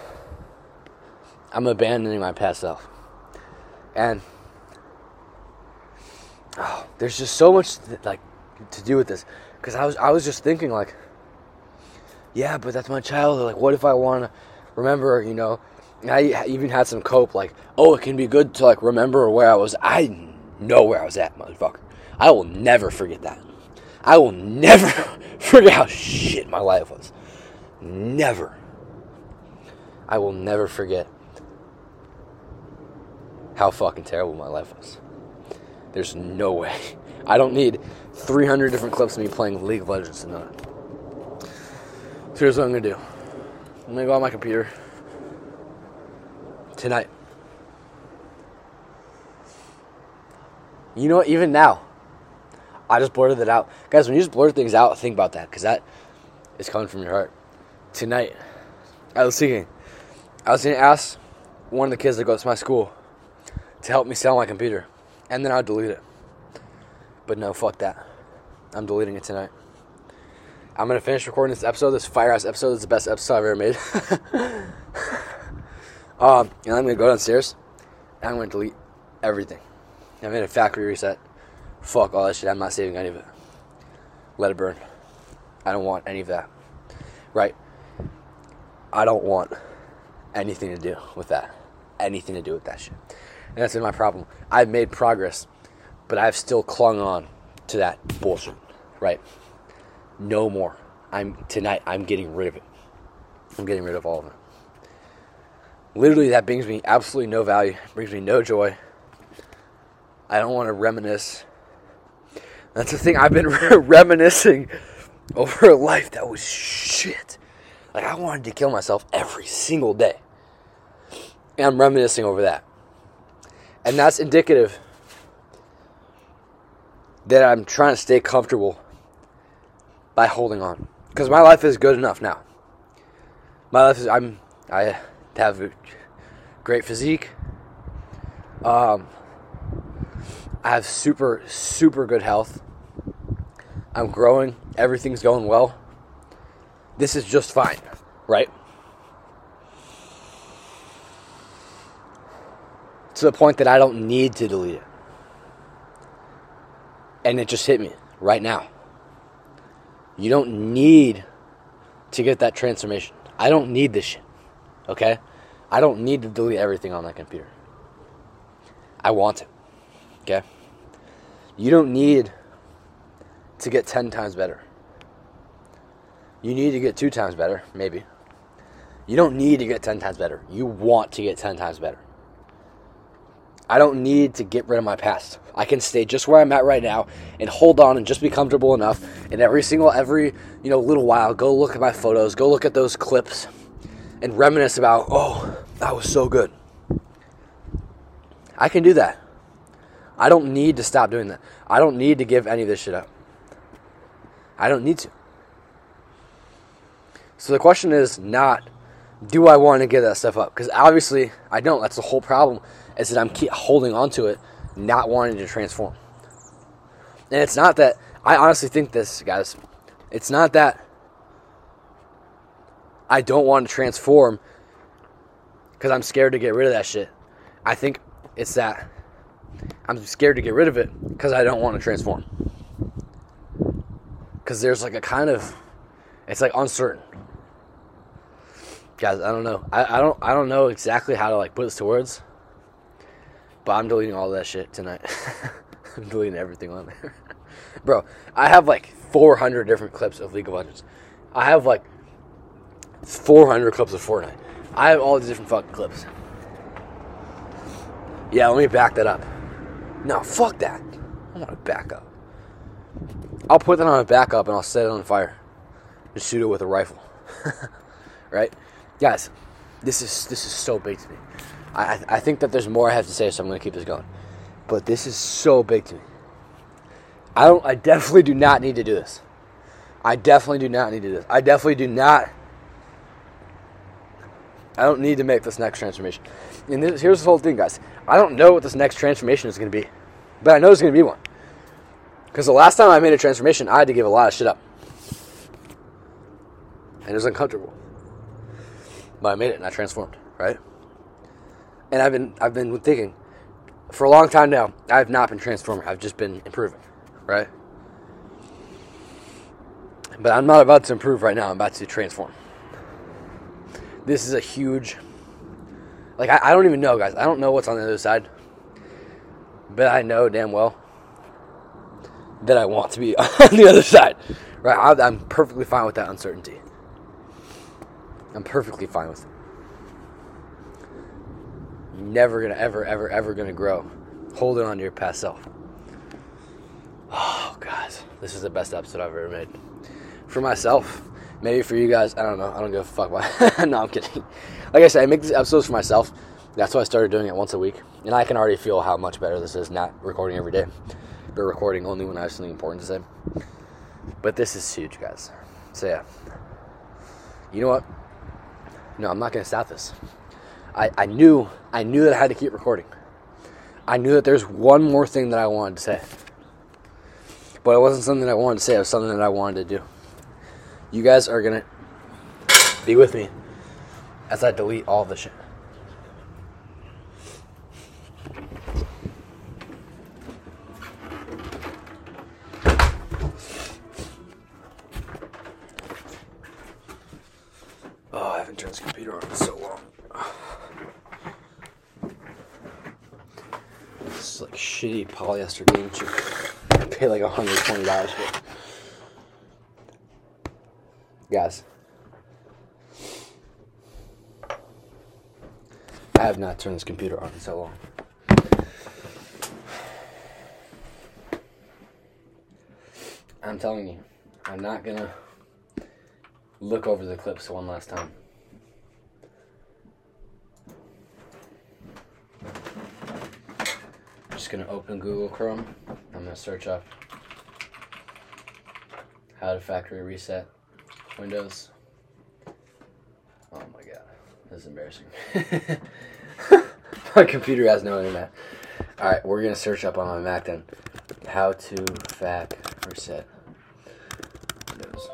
I'm 1.51 1.67
abandoning 1.67 2.21
my 2.21 2.31
past 2.31 2.61
self, 2.61 2.87
and 3.93 4.21
oh, 6.57 6.87
there's 6.97 7.17
just 7.17 7.35
so 7.35 7.51
much 7.53 7.77
like 8.03 8.19
to 8.71 8.83
do 8.83 8.97
with 8.97 9.07
this 9.07 9.25
because 9.57 9.75
I 9.75 9.85
was 9.85 9.95
I 9.97 10.11
was 10.11 10.25
just 10.25 10.43
thinking 10.43 10.71
like, 10.71 10.95
yeah, 12.33 12.57
but 12.57 12.73
that's 12.73 12.89
my 12.89 12.99
childhood. 12.99 13.45
Like, 13.45 13.57
what 13.57 13.73
if 13.73 13.85
I 13.85 13.93
want 13.93 14.23
to 14.23 14.31
remember, 14.75 15.21
you 15.21 15.33
know, 15.33 15.59
I 16.09 16.45
even 16.47 16.69
had 16.69 16.87
some 16.87 17.01
cope 17.01 17.35
like, 17.35 17.53
oh, 17.77 17.95
it 17.95 18.01
can 18.01 18.15
be 18.15 18.27
good 18.27 18.53
to 18.55 18.65
like 18.65 18.81
remember 18.81 19.29
where 19.29 19.49
I 19.49 19.55
was. 19.55 19.75
I 19.81 20.15
know 20.59 20.83
where 20.83 21.01
I 21.01 21.05
was 21.05 21.17
at, 21.17 21.37
motherfucker. 21.37 21.79
I 22.19 22.31
will 22.31 22.43
never 22.43 22.91
forget 22.91 23.21
that. 23.23 23.39
I 24.03 24.17
will 24.17 24.31
never 24.31 24.87
forget 25.39 25.73
how 25.73 25.85
shit 25.85 26.49
my 26.49 26.59
life 26.59 26.89
was. 26.89 27.11
Never. 27.81 28.57
I 30.07 30.17
will 30.17 30.33
never 30.33 30.67
forget 30.67 31.07
how 33.55 33.71
fucking 33.71 34.03
terrible 34.03 34.33
my 34.33 34.47
life 34.47 34.75
was. 34.77 34.97
There's 35.93 36.15
no 36.15 36.53
way. 36.53 36.75
I 37.25 37.37
don't 37.37 37.53
need 37.53 37.79
300 38.13 38.71
different 38.71 38.93
clips 38.93 39.17
of 39.17 39.23
me 39.23 39.29
playing 39.29 39.65
League 39.65 39.81
of 39.81 39.89
Legends 39.89 40.21
to 40.21 40.29
know 40.29 40.37
it. 40.39 41.47
So 42.33 42.39
here's 42.39 42.57
what 42.57 42.65
I'm 42.65 42.71
gonna 42.71 42.81
do. 42.81 42.95
I'm 43.87 43.93
gonna 43.93 44.05
go 44.05 44.13
on 44.13 44.21
my 44.21 44.29
computer 44.29 44.67
tonight. 46.77 47.09
You 50.95 51.07
know 51.07 51.17
what? 51.17 51.27
Even 51.27 51.51
now, 51.51 51.81
I 52.89 52.99
just 52.99 53.13
blurted 53.13 53.39
it 53.39 53.47
out. 53.47 53.69
Guys, 53.89 54.07
when 54.07 54.15
you 54.15 54.21
just 54.21 54.31
blurt 54.31 54.55
things 54.55 54.73
out, 54.73 54.97
think 54.97 55.13
about 55.13 55.33
that 55.33 55.49
because 55.49 55.61
that 55.61 55.83
is 56.57 56.69
coming 56.69 56.87
from 56.87 57.01
your 57.03 57.11
heart. 57.11 57.31
Tonight, 57.93 58.35
I 59.15 59.23
was 59.23 59.37
thinking, 59.37 59.67
I 60.45 60.51
was 60.51 60.63
to 60.63 60.77
ask 60.77 61.17
one 61.69 61.87
of 61.87 61.91
the 61.91 61.97
kids 61.97 62.17
that 62.17 62.25
goes 62.25 62.41
to 62.41 62.47
my 62.47 62.55
school 62.55 62.91
to 63.81 63.91
help 63.91 64.07
me 64.07 64.15
sell 64.15 64.35
my 64.35 64.45
computer, 64.45 64.85
and 65.31 65.43
then 65.43 65.51
I'll 65.51 65.63
delete 65.63 65.89
it. 65.91 66.03
But 67.25 67.39
no, 67.39 67.53
fuck 67.53 67.79
that. 67.79 68.05
I'm 68.75 68.85
deleting 68.85 69.15
it 69.15 69.23
tonight. 69.23 69.49
I'm 70.75 70.87
gonna 70.87 71.01
finish 71.01 71.25
recording 71.25 71.53
this 71.55 71.63
episode. 71.63 71.91
This 71.91 72.05
firehouse 72.05 72.45
episode 72.45 72.73
is 72.73 72.81
the 72.81 72.87
best 72.87 73.07
episode 73.07 73.37
I've 73.37 73.45
ever 73.45 73.55
made. 73.55 73.77
um, 76.19 76.51
and 76.65 76.75
I'm 76.75 76.83
gonna 76.83 76.95
go 76.95 77.07
downstairs 77.07 77.55
and 78.21 78.31
I'm 78.31 78.37
gonna 78.37 78.49
delete 78.49 78.73
everything. 79.23 79.59
I'm 80.21 80.33
made 80.33 80.43
a 80.43 80.47
factory 80.47 80.85
reset. 80.85 81.17
Fuck 81.81 82.13
all 82.13 82.27
that 82.27 82.35
shit. 82.35 82.49
I'm 82.49 82.59
not 82.59 82.73
saving 82.73 82.97
any 82.97 83.09
of 83.09 83.15
it. 83.15 83.25
Let 84.37 84.51
it 84.51 84.57
burn. 84.57 84.75
I 85.65 85.71
don't 85.71 85.85
want 85.85 86.03
any 86.07 86.19
of 86.19 86.27
that. 86.27 86.49
Right? 87.33 87.55
I 88.93 89.05
don't 89.05 89.23
want 89.23 89.53
anything 90.35 90.75
to 90.75 90.81
do 90.81 90.95
with 91.15 91.29
that. 91.29 91.55
Anything 91.99 92.35
to 92.35 92.41
do 92.41 92.53
with 92.53 92.65
that 92.65 92.79
shit. 92.81 92.93
And 93.55 93.57
that's 93.57 93.73
been 93.73 93.83
my 93.83 93.91
problem. 93.91 94.25
I've 94.51 94.69
made 94.69 94.91
progress, 94.91 95.47
but 96.07 96.17
I've 96.17 96.35
still 96.35 96.63
clung 96.63 96.99
on 96.99 97.27
to 97.67 97.77
that 97.77 97.99
bullshit. 98.21 98.55
Right? 98.99 99.19
No 100.19 100.49
more. 100.49 100.77
I'm 101.11 101.35
tonight 101.49 101.81
I'm 101.85 102.05
getting 102.05 102.35
rid 102.35 102.47
of 102.47 102.55
it. 102.55 102.63
I'm 103.57 103.65
getting 103.65 103.83
rid 103.83 103.95
of 103.95 104.05
all 104.05 104.19
of 104.19 104.27
it. 104.27 104.33
Literally 105.93 106.29
that 106.29 106.45
brings 106.45 106.65
me 106.67 106.81
absolutely 106.85 107.27
no 107.27 107.43
value, 107.43 107.75
brings 107.93 108.13
me 108.13 108.21
no 108.21 108.41
joy. 108.41 108.77
I 110.29 110.39
don't 110.39 110.53
want 110.53 110.67
to 110.67 110.73
reminisce. 110.73 111.43
That's 112.73 112.91
the 112.91 112.97
thing 112.97 113.17
I've 113.17 113.33
been 113.33 113.49
reminiscing 113.71 114.69
over 115.35 115.71
a 115.71 115.75
life 115.75 116.11
that 116.11 116.29
was 116.29 116.41
shit. 116.41 117.37
Like 117.93 118.05
I 118.05 118.15
wanted 118.15 118.45
to 118.45 118.51
kill 118.51 118.71
myself 118.71 119.05
every 119.11 119.45
single 119.45 119.93
day. 119.93 120.19
And 121.57 121.67
I'm 121.67 121.81
reminiscing 121.81 122.23
over 122.23 122.43
that. 122.43 122.63
And 123.83 123.97
that's 123.97 124.19
indicative 124.19 124.79
that 127.25 127.43
I'm 127.43 127.65
trying 127.65 127.93
to 127.93 128.01
stay 128.01 128.19
comfortable 128.19 128.79
by 130.15 130.27
holding 130.27 130.61
on. 130.61 130.87
Because 131.09 131.29
my 131.29 131.41
life 131.41 131.63
is 131.63 131.77
good 131.77 131.97
enough 131.97 132.21
now. 132.21 132.41
My 133.71 133.87
life 133.87 133.97
is 133.97 134.07
I'm 134.07 134.39
I 134.71 134.97
have 135.35 135.61
a 135.61 135.71
great 136.63 136.85
physique. 136.85 137.29
Um, 138.63 139.07
I 140.63 140.69
have 140.69 140.85
super 140.85 141.41
super 141.47 142.05
good 142.05 142.21
health. 142.21 142.61
I'm 143.93 144.07
growing. 144.07 144.55
Everything's 144.77 145.21
going 145.21 145.47
well. 145.47 145.77
This 146.97 147.15
is 147.15 147.25
just 147.25 147.51
fine, 147.51 147.77
right? 148.27 148.49
To 153.21 153.27
the 153.27 153.37
point 153.37 153.57
that 153.57 153.67
I 153.67 153.77
don't 153.77 154.07
need 154.07 154.33
to 154.37 154.47
delete 154.47 154.77
it. 154.77 154.83
And 157.23 157.39
it 157.39 157.47
just 157.47 157.67
hit 157.67 157.79
me 157.79 157.91
right 158.19 158.41
now. 158.41 158.67
You 160.17 160.31
don't 160.31 160.73
need 160.73 161.23
to 162.13 162.23
get 162.23 162.39
that 162.39 162.55
transformation. 162.55 163.15
I 163.37 163.51
don't 163.51 163.71
need 163.71 163.93
this 163.93 164.05
shit. 164.05 164.23
Okay? 164.89 165.19
I 165.69 165.81
don't 165.81 165.99
need 165.99 166.23
to 166.23 166.29
delete 166.29 166.57
everything 166.57 166.93
on 166.93 167.03
that 167.03 167.15
computer. 167.15 167.45
I 168.99 169.11
want 169.11 169.43
it. 169.43 169.47
Okay? 170.21 170.41
You 171.57 171.69
don't 171.69 171.93
need 171.93 172.33
to 173.59 173.69
get 173.69 173.85
10 173.85 174.09
times 174.09 174.35
better. 174.35 174.63
You 176.41 176.55
need 176.55 176.71
to 176.71 176.79
get 176.79 176.95
two 176.95 177.11
times 177.11 177.35
better, 177.35 177.61
maybe. 177.75 178.03
You 179.05 179.15
don't 179.15 179.35
need 179.35 179.59
to 179.59 179.67
get 179.67 179.83
10 179.83 179.99
times 179.99 180.17
better. 180.17 180.41
You 180.49 180.65
want 180.65 181.11
to 181.11 181.21
get 181.21 181.37
10 181.37 181.57
times 181.57 181.77
better. 181.77 181.99
I 183.71 183.77
don't 183.77 184.03
need 184.03 184.33
to 184.33 184.43
get 184.43 184.67
rid 184.67 184.79
of 184.79 184.83
my 184.83 184.97
past. 184.97 185.39
I 185.55 185.63
can 185.63 185.79
stay 185.79 186.03
just 186.03 186.27
where 186.27 186.41
I'm 186.41 186.51
at 186.51 186.65
right 186.65 186.83
now 186.83 187.07
and 187.39 187.49
hold 187.49 187.79
on 187.79 187.95
and 187.95 188.05
just 188.05 188.19
be 188.19 188.29
comfortable 188.29 188.73
enough. 188.73 189.01
And 189.31 189.39
every 189.39 189.63
single, 189.63 189.89
every, 189.89 190.33
you 190.61 190.69
know, 190.69 190.77
little 190.77 191.05
while, 191.05 191.33
go 191.33 191.55
look 191.55 191.73
at 191.73 191.79
my 191.79 191.93
photos, 191.93 192.35
go 192.35 192.49
look 192.49 192.65
at 192.65 192.73
those 192.73 192.97
clips 192.97 193.47
and 194.21 194.37
reminisce 194.37 194.77
about, 194.77 195.05
oh, 195.09 195.57
that 195.79 195.95
was 195.95 196.11
so 196.11 196.27
good. 196.27 196.51
I 198.57 198.67
can 198.67 198.83
do 198.83 198.91
that. 198.95 199.21
I 200.17 200.27
don't 200.27 200.53
need 200.53 200.75
to 200.75 200.83
stop 200.83 201.09
doing 201.09 201.29
that. 201.29 201.39
I 201.65 201.79
don't 201.79 201.95
need 201.95 202.17
to 202.17 202.25
give 202.25 202.47
any 202.47 202.63
of 202.63 202.67
this 202.67 202.81
shit 202.81 202.93
up. 202.93 203.07
I 204.57 204.67
don't 204.67 204.83
need 204.83 204.97
to. 204.97 205.09
So 207.37 207.53
the 207.53 207.59
question 207.59 207.93
is 207.93 208.19
not, 208.19 208.69
do 209.25 209.47
I 209.47 209.55
want 209.55 209.81
to 209.81 209.87
give 209.87 210.03
that 210.03 210.17
stuff 210.17 210.35
up? 210.35 210.53
Because 210.53 210.69
obviously 210.73 211.31
I 211.49 211.61
don't. 211.61 211.81
That's 211.81 211.95
the 211.95 212.01
whole 212.01 212.19
problem 212.19 212.59
is 212.97 213.09
that 213.09 213.19
I'm 213.19 213.29
keep 213.29 213.51
holding 213.51 213.93
on 213.93 214.09
to 214.11 214.27
it, 214.27 214.39
not 214.75 215.09
wanting 215.09 215.37
to 215.37 215.47
transform. 215.47 215.95
And 217.31 217.41
it's 217.41 217.55
not 217.55 217.77
that 217.77 217.95
I 218.23 218.35
honestly 218.35 218.69
think 218.69 218.91
this, 218.91 219.21
guys. 219.23 219.55
It's 220.11 220.29
not 220.29 220.53
that 220.53 220.85
I 223.09 223.21
don't 223.21 223.45
want 223.45 223.67
to 223.67 223.73
transform 223.73 224.39
because 225.73 225.91
I'm 225.91 226.01
scared 226.01 226.33
to 226.33 226.39
get 226.39 226.53
rid 226.53 226.67
of 226.67 226.73
that 226.73 226.85
shit. 226.85 227.09
I 227.65 227.75
think 227.75 227.99
it's 228.35 228.53
that 228.55 228.89
I'm 229.85 229.97
scared 230.05 230.35
to 230.35 230.41
get 230.41 230.53
rid 230.53 230.67
of 230.67 230.77
it 230.77 230.89
because 231.09 231.33
I 231.33 231.43
don't 231.43 231.61
want 231.61 231.75
to 231.75 231.81
transform. 231.81 232.25
Because 234.35 234.61
there's 234.61 234.83
like 234.83 234.93
a 234.93 235.01
kind 235.01 235.29
of, 235.29 235.55
it's 236.27 236.41
like 236.41 236.51
uncertain. 236.55 237.01
Guys, 238.97 239.19
I 239.19 239.31
don't 239.31 239.43
know. 239.43 239.65
I, 239.71 239.97
I 239.97 239.99
don't 239.99 240.17
I 240.21 240.33
don't 240.35 240.47
know 240.47 240.67
exactly 240.67 241.15
how 241.15 241.31
to 241.31 241.37
like 241.37 241.55
put 241.55 241.63
this 241.63 241.75
to 241.77 241.85
words. 241.85 242.21
But 243.65 243.73
I'm 243.73 243.87
deleting 243.87 244.15
all 244.15 244.29
that 244.31 244.45
shit 244.45 244.73
tonight. 244.73 245.01
I'm 245.97 246.09
deleting 246.09 246.37
everything 246.37 246.71
on 246.71 246.87
there. 246.87 247.15
Bro, 247.85 248.05
I 248.35 248.49
have 248.49 248.67
like 248.67 248.87
400 249.11 249.65
different 249.65 249.93
clips 249.93 250.19
of 250.19 250.33
League 250.33 250.47
of 250.47 250.53
Legends. 250.53 250.83
I 251.33 251.45
have 251.45 251.65
like 251.65 251.83
400 253.03 253.71
clips 253.73 253.93
of 253.93 254.01
Fortnite. 254.05 254.37
I 254.73 254.89
have 254.89 255.01
all 255.01 255.19
these 255.19 255.29
different 255.29 255.49
fucking 255.49 255.71
clips. 255.71 256.05
Yeah, 258.31 258.47
let 258.47 258.57
me 258.57 258.67
back 258.67 258.95
that 258.95 259.07
up. 259.07 259.23
No, 260.05 260.23
fuck 260.23 260.57
that. 260.59 260.81
I 261.35 261.39
want 261.39 261.49
to 261.49 261.55
back 261.57 261.91
up. 261.91 262.07
I'll 263.49 263.59
put 263.59 263.77
that 263.79 263.87
on 263.87 263.99
a 263.99 264.03
backup 264.03 264.47
and 264.47 264.55
I'll 264.55 264.63
set 264.63 264.85
it 264.85 264.91
on 264.91 265.03
fire 265.03 265.37
and 266.13 266.23
shoot 266.23 266.41
it 266.41 266.45
with 266.45 266.61
a 266.61 266.65
rifle. 266.65 267.01
right, 268.31 268.53
guys? 268.99 269.29
This 269.81 270.01
is 270.01 270.27
this 270.27 270.45
is 270.45 270.51
so 270.51 270.79
big 270.79 270.99
to 270.99 271.09
me. 271.09 271.15
I, 271.73 272.03
I 272.07 272.19
think 272.19 272.39
that 272.39 272.51
there's 272.51 272.67
more 272.67 272.89
I 272.89 272.93
have 272.95 273.05
to 273.05 273.13
say, 273.13 273.29
so 273.31 273.43
I'm 273.43 273.47
going 273.47 273.59
to 273.59 273.63
keep 273.63 273.73
this 273.73 273.85
going. 273.85 274.05
But 274.67 274.85
this 274.85 275.07
is 275.07 275.15
so 275.15 275.63
big 275.63 275.85
to 275.85 275.95
me. 275.95 276.01
I 277.35 277.45
don't. 277.45 277.65
I 277.65 277.75
definitely 277.75 278.23
do 278.23 278.33
not 278.33 278.61
need 278.61 278.75
to 278.75 278.83
do 278.83 278.93
this. 278.93 279.21
I 280.03 280.15
definitely 280.15 280.59
do 280.59 280.69
not 280.69 280.91
need 280.91 281.01
to 281.03 281.07
do 281.09 281.15
this. 281.15 281.25
I 281.29 281.41
definitely 281.41 281.75
do 281.75 281.87
not. 281.87 282.29
I 284.77 284.83
don't 284.83 284.99
need 284.99 285.17
to 285.17 285.23
make 285.23 285.43
this 285.43 285.59
next 285.59 285.79
transformation. 285.79 286.23
And 286.67 286.81
this, 286.81 287.01
here's 287.01 287.19
the 287.19 287.25
whole 287.25 287.37
thing, 287.37 287.55
guys. 287.55 287.79
I 288.07 288.17
don't 288.17 288.35
know 288.35 288.53
what 288.53 288.63
this 288.63 288.75
next 288.75 288.95
transformation 288.95 289.49
is 289.49 289.57
going 289.57 289.71
to 289.71 289.77
be, 289.77 289.87
but 290.41 290.55
I 290.55 290.59
know 290.59 290.67
there's 290.67 290.81
going 290.81 290.93
to 290.93 290.97
be 290.97 291.03
one. 291.03 291.19
Because 292.25 292.45
the 292.45 292.53
last 292.53 292.77
time 292.77 292.89
I 292.89 292.99
made 292.99 293.13
a 293.13 293.17
transformation, 293.17 293.67
I 293.67 293.79
had 293.79 293.87
to 293.87 293.93
give 293.93 294.05
a 294.05 294.09
lot 294.09 294.29
of 294.29 294.33
shit 294.33 294.47
up, 294.47 294.57
and 297.01 297.09
it 297.09 297.13
was 297.13 297.25
uncomfortable. 297.25 297.73
But 299.21 299.33
I 299.33 299.35
made 299.35 299.51
it, 299.51 299.55
and 299.55 299.65
I 299.65 299.69
transformed. 299.69 300.15
Right 300.37 300.57
and 301.91 302.01
I've 302.01 302.11
been 302.11 302.33
I've 302.41 302.53
been 302.53 302.79
thinking 302.79 303.13
for 303.91 304.05
a 304.05 304.09
long 304.09 304.29
time 304.29 304.49
now. 304.49 304.73
I 304.89 304.97
have 304.97 305.09
not 305.09 305.29
been 305.29 305.37
transforming. 305.37 305.87
I've 305.87 305.99
just 305.99 306.17
been 306.17 306.41
improving, 306.45 306.79
right? 307.25 307.47
But 310.19 310.33
I'm 310.33 310.45
not 310.45 310.61
about 310.61 310.85
to 310.85 310.93
improve 310.93 311.23
right 311.23 311.35
now. 311.35 311.47
I'm 311.47 311.57
about 311.57 311.73
to 311.75 311.85
transform. 311.85 312.33
This 314.05 314.27
is 314.27 314.33
a 314.33 314.39
huge. 314.39 314.97
Like 316.17 316.29
I, 316.29 316.39
I 316.43 316.53
don't 316.53 316.65
even 316.65 316.79
know, 316.81 316.97
guys. 316.97 317.15
I 317.15 317.23
don't 317.25 317.39
know 317.39 317.51
what's 317.51 317.67
on 317.67 317.77
the 317.77 317.83
other 317.83 317.97
side, 317.97 318.29
but 319.69 319.87
I 319.87 320.01
know 320.01 320.29
damn 320.29 320.51
well 320.51 320.77
that 322.43 322.57
I 322.57 322.65
want 322.65 322.91
to 322.93 322.99
be 322.99 323.15
on 323.17 323.55
the 323.57 323.67
other 323.67 323.83
side, 323.83 324.15
right? 324.61 324.77
I, 324.77 325.07
I'm 325.07 325.19
perfectly 325.19 325.65
fine 325.65 325.85
with 325.85 325.95
that 325.95 326.09
uncertainty. 326.09 326.59
I'm 328.33 328.43
perfectly 328.43 328.87
fine 328.87 329.09
with 329.09 329.25
it 329.25 329.30
never 332.01 332.41
gonna 332.41 332.55
ever 332.55 332.85
ever 332.85 333.09
ever 333.09 333.33
gonna 333.33 333.53
grow. 333.53 333.89
Holding 334.35 334.65
on 334.65 334.77
to 334.77 334.83
your 334.83 334.91
past 334.91 335.19
self. 335.21 335.47
Oh 337.11 337.57
guys 337.59 338.03
this 338.21 338.35
is 338.35 338.43
the 338.43 338.49
best 338.49 338.73
episode 338.73 339.01
i've 339.01 339.09
ever 339.09 339.27
made. 339.27 339.49
For 340.27 340.41
myself. 340.41 341.01
Maybe 341.41 341.63
for 341.63 341.75
you 341.75 341.89
guys. 341.89 342.15
I 342.15 342.21
don't 342.21 342.37
know. 342.37 342.53
I 342.53 342.61
don't 342.61 342.71
give 342.71 342.81
a 342.81 342.83
fuck 342.83 343.09
about 343.09 343.67
no 343.67 343.81
i'm 343.83 343.89
kidding. 343.89 344.23
Like 344.73 344.83
i 344.83 344.87
said 344.87 345.03
i 345.03 345.05
make 345.07 345.21
these 345.21 345.31
episodes 345.31 345.65
for 345.65 345.73
myself. 345.73 346.11
That's 346.55 346.73
why 346.73 346.81
i 346.81 346.83
started 346.83 347.11
doing 347.11 347.27
it 347.27 347.35
once 347.35 347.53
a 347.53 347.59
week. 347.59 347.81
And 348.05 348.13
i 348.13 348.23
can 348.23 348.37
already 348.37 348.57
feel 348.57 348.81
how 348.81 348.95
much 348.95 349.19
better 349.19 349.39
this 349.39 349.55
is 349.55 349.69
not 349.69 349.93
recording 350.03 350.37
every 350.37 350.51
day 350.51 350.65
but 351.33 351.43
recording 351.43 351.85
only 351.85 352.03
when 352.03 352.17
i 352.17 352.21
have 352.21 352.31
something 352.31 352.51
important 352.51 352.81
to 352.81 352.87
say. 352.87 352.99
But 354.21 354.35
this 354.35 354.55
is 354.55 354.73
huge 354.73 354.99
guys. 354.99 355.31
So 355.73 355.87
yeah. 355.87 356.03
You 357.51 357.61
know 357.61 357.67
what? 357.69 357.83
No 358.97 359.09
i'm 359.09 359.19
not 359.19 359.31
gonna 359.31 359.45
stop 359.45 359.67
this 359.67 359.93
I, 360.75 360.89
I 360.97 361.05
knew 361.05 361.49
I 361.73 361.83
knew 361.83 362.03
that 362.05 362.13
I 362.13 362.17
had 362.17 362.29
to 362.29 362.35
keep 362.35 362.53
recording. 362.53 362.85
I 363.87 363.97
knew 363.97 364.13
that 364.13 364.23
there's 364.23 364.45
one 364.45 364.83
more 364.83 365.07
thing 365.07 365.29
that 365.29 365.39
I 365.39 365.47
wanted 365.47 365.77
to 365.77 365.83
say. 365.83 366.01
But 367.63 367.75
it 367.75 367.79
wasn't 367.79 368.03
something 368.03 368.25
that 368.25 368.31
I 368.31 368.35
wanted 368.35 368.59
to 368.59 368.65
say, 368.65 368.75
it 368.75 368.79
was 368.79 368.87
something 368.87 369.09
that 369.09 369.21
I 369.21 369.29
wanted 369.29 369.67
to 369.67 369.77
do. 369.77 369.83
You 370.91 371.03
guys 371.03 371.27
are 371.27 371.41
gonna 371.41 371.63
be 372.85 372.95
with 372.95 373.13
me 373.13 373.29
as 374.29 374.43
I 374.43 374.51
delete 374.51 374.87
all 374.87 375.05
the 375.05 375.15
shit. 375.15 375.33
Shitty 395.53 395.73
game. 395.75 396.81
I 396.81 396.85
pay 396.85 397.07
like 397.07 397.21
$120 397.21 398.09
for 398.09 398.37
it. 398.37 398.41
Guys. 401.31 401.63
I 406.17 406.23
have 406.23 406.37
not 406.37 406.59
turned 406.59 406.75
this 406.75 406.83
computer 406.83 407.19
on 407.19 407.31
in 407.33 407.39
so 407.39 407.59
long. 407.61 407.73
I'm 413.43 413.57
telling 413.57 413.87
you, 413.87 414.03
I'm 414.45 414.59
not 414.59 414.83
gonna 414.83 415.11
look 416.59 416.85
over 416.85 417.03
the 417.03 417.17
clips 417.17 417.49
one 417.49 417.67
last 417.67 417.89
time. 417.89 418.11
Going 424.51 424.65
to 424.65 424.69
open 424.69 424.99
Google 424.99 425.29
Chrome. 425.29 425.65
I'm 425.87 425.95
going 426.11 426.25
to 426.25 426.35
search 426.35 426.67
up 426.67 426.83
how 429.39 429.53
to 429.53 429.61
factory 429.61 430.01
reset 430.01 430.45
Windows. 431.17 431.69
Oh 433.53 433.61
my 433.73 433.81
god, 433.81 434.01
this 434.49 434.59
is 434.59 434.65
embarrassing. 434.67 435.05
my 437.15 437.23
computer 437.23 437.65
has 437.65 437.81
no 437.81 437.99
internet. 437.99 438.33
Alright, 438.99 439.25
we're 439.25 439.41
going 439.41 439.53
to 439.53 439.59
search 439.59 439.85
up 439.85 439.97
on 439.97 440.05
my 440.05 440.19
Mac 440.19 440.43
then 440.43 440.63
how 441.29 441.53
to 441.53 441.85
fac 442.09 442.57
reset 442.89 443.25
Windows. 444.69 445.07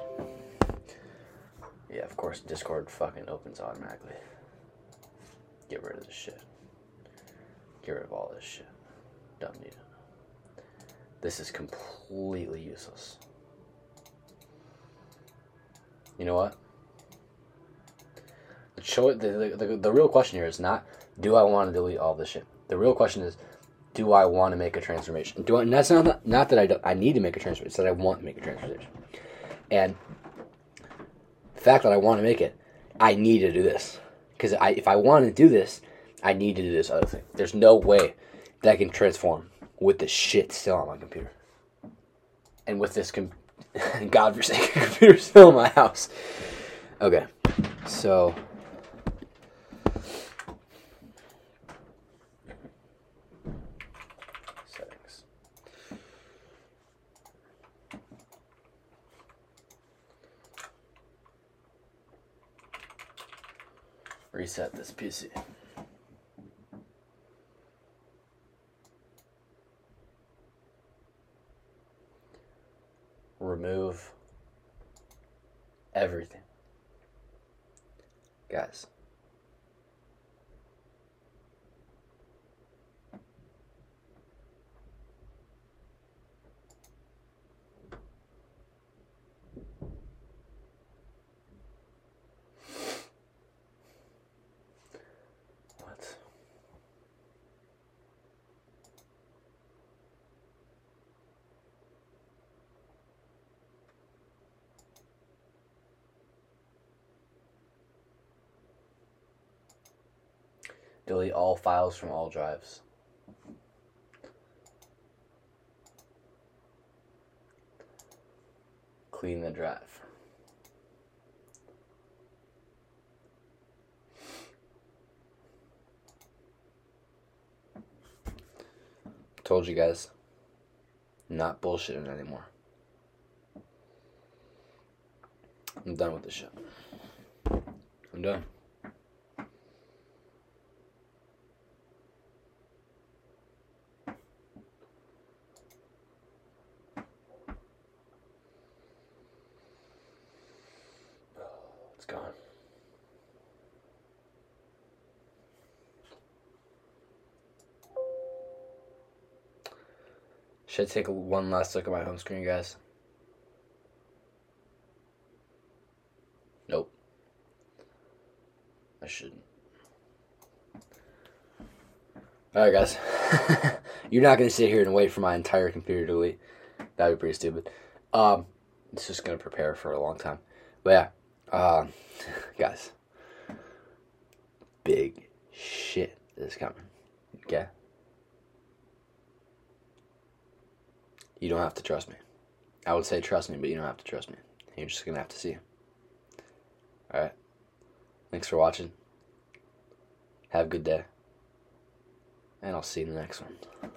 Yeah, 1.94 2.06
of 2.06 2.18
course, 2.18 2.40
Discord 2.40 2.90
fucking 2.90 3.30
opens 3.30 3.60
automatically. 3.60 4.16
Get 5.70 5.84
rid 5.84 5.98
of 5.98 6.08
this 6.08 6.16
shit. 6.16 6.42
Get 7.86 7.92
rid 7.92 8.04
of 8.04 8.12
all 8.12 8.32
this 8.34 8.44
shit. 8.44 8.66
Don't 9.40 9.60
need 9.60 9.68
it. 9.68 10.64
This 11.22 11.40
is 11.40 11.52
completely 11.52 12.62
useless. 12.62 13.18
You 16.18 16.26
know 16.26 16.36
what? 16.36 16.56
The, 18.76 18.82
cho- 18.82 19.14
the, 19.14 19.28
the, 19.30 19.66
the, 19.66 19.78
the 19.78 19.92
real 19.92 20.08
question 20.08 20.40
here 20.40 20.48
is 20.48 20.60
not, 20.60 20.86
do 21.20 21.36
I 21.36 21.44
want 21.44 21.70
to 21.70 21.74
delete 21.74 21.98
all 21.98 22.14
this 22.14 22.30
shit? 22.30 22.46
The 22.68 22.78
real 22.78 22.94
question 22.94 23.24
is, 23.24 23.38
do 23.94 24.12
I 24.14 24.26
want 24.26 24.52
to 24.52 24.58
make 24.58 24.78
a 24.78 24.82
transformation? 24.82 25.42
Do 25.44 25.58
I, 25.58 25.64
and 25.64 25.74
that's 25.74 25.90
not, 25.90 26.26
not 26.26 26.50
that 26.50 26.60
I, 26.60 26.68
don't, 26.68 26.82
I 26.84 26.94
need 26.94 27.14
to 27.14 27.20
make 27.20 27.36
a 27.36 27.40
transformation, 27.40 27.68
it's 27.68 27.78
that 27.78 27.88
I 27.88 27.92
want 27.92 28.20
to 28.20 28.26
make 28.26 28.38
a 28.38 28.42
transformation. 28.42 28.88
And 29.72 29.96
the 31.56 31.62
fact 31.62 31.84
that 31.84 31.92
I 31.92 31.98
want 31.98 32.20
to 32.20 32.24
make 32.24 32.42
it, 32.42 32.56
I 33.00 33.16
need 33.16 33.40
to 33.40 33.52
do 33.52 33.64
this. 33.64 34.00
Because 34.34 34.54
I, 34.54 34.70
if 34.70 34.88
I 34.88 34.96
want 34.96 35.26
to 35.26 35.32
do 35.32 35.50
this, 35.50 35.82
I 36.24 36.34
need 36.34 36.56
to 36.58 36.62
do 36.62 36.72
this 36.72 36.92
other 36.92 37.08
thing. 37.08 37.24
There's 37.34 37.56
no 37.56 37.76
way 37.76 38.14
that 38.68 38.80
can 38.80 38.90
transform 38.90 39.50
with 39.80 39.98
the 39.98 40.08
shit 40.08 40.52
still 40.52 40.76
on 40.76 40.88
my 40.88 40.98
computer. 40.98 41.32
And 42.68 42.82
with 42.82 42.94
this 42.94 43.12
com- 43.12 43.32
godforsaken 44.12 44.84
computer 44.84 45.18
still 45.18 45.50
in 45.50 45.56
my 45.56 45.70
house. 45.70 46.10
Okay, 47.00 47.28
so. 47.86 48.36
Settings. 54.66 55.24
Reset 64.34 64.74
this 64.74 64.92
PC. 64.92 65.30
Remove 73.58 74.12
everything. 75.94 76.42
Guys. 78.50 78.86
What? 95.82 96.16
Delete 111.08 111.32
all 111.32 111.56
files 111.56 111.98
from 111.98 112.12
all 112.12 112.30
drives. 112.30 112.82
Clean 119.10 119.42
the 119.42 119.50
drive. 119.50 120.02
Told 129.44 129.66
you 129.66 129.74
guys. 129.74 130.10
Not 131.30 131.62
bullshitting 131.62 132.08
anymore. 132.08 132.46
I'm 135.86 135.96
done 135.96 136.14
with 136.14 136.24
this 136.24 136.34
shit. 136.34 136.52
I'm 138.14 138.22
done. 138.22 138.44
It's 151.96 152.06
gone. 152.06 152.34
Should 160.78 160.90
I 160.90 160.94
take 160.94 161.08
one 161.08 161.50
last 161.50 161.74
look 161.74 161.88
at 161.88 161.92
my 161.92 162.04
home 162.04 162.20
screen, 162.20 162.46
guys? 162.46 162.76
Nope. 166.68 166.94
I 169.02 169.08
shouldn't. 169.08 169.42
Alright, 172.56 172.74
guys. 172.74 172.96
You're 174.12 174.22
not 174.22 174.38
going 174.38 174.52
to 174.52 174.56
sit 174.56 174.70
here 174.70 174.84
and 174.84 174.94
wait 174.94 175.12
for 175.12 175.22
my 175.22 175.34
entire 175.34 175.72
computer 175.72 176.02
to 176.02 176.14
delete. 176.14 176.40
That'd 176.96 177.18
be 177.18 177.20
pretty 177.22 177.34
stupid. 177.34 177.72
Um, 178.14 178.46
it's 178.94 179.08
just 179.08 179.26
going 179.26 179.36
to 179.36 179.42
prepare 179.42 179.74
for 179.74 179.94
a 179.94 180.00
long 180.00 180.20
time. 180.20 180.38
But 180.84 181.12
yeah. 181.52 181.58
Um, 181.60 181.90
guys, 182.60 182.92
big 184.84 185.28
shit 185.52 186.20
is 186.38 186.56
coming. 186.56 186.84
Okay? 187.46 187.66
You 191.40 191.50
don't 191.50 191.60
have 191.60 191.76
to 191.76 191.84
trust 191.84 192.10
me. 192.10 192.16
I 192.86 192.94
would 192.94 193.06
say 193.06 193.22
trust 193.22 193.50
me, 193.50 193.58
but 193.58 193.70
you 193.70 193.76
don't 193.76 193.86
have 193.86 193.98
to 193.98 194.04
trust 194.04 194.30
me. 194.30 194.38
You're 194.76 194.88
just 194.88 195.06
gonna 195.06 195.18
have 195.18 195.28
to 195.30 195.38
see. 195.38 195.58
Alright. 197.14 197.34
Thanks 198.32 198.48
for 198.48 198.58
watching. 198.58 198.92
Have 200.50 200.68
a 200.68 200.70
good 200.70 200.84
day. 200.84 201.04
And 202.62 202.76
I'll 202.76 202.84
see 202.84 203.02
you 203.02 203.08
in 203.08 203.14
the 203.14 203.22
next 203.22 203.42
one. 203.42 203.92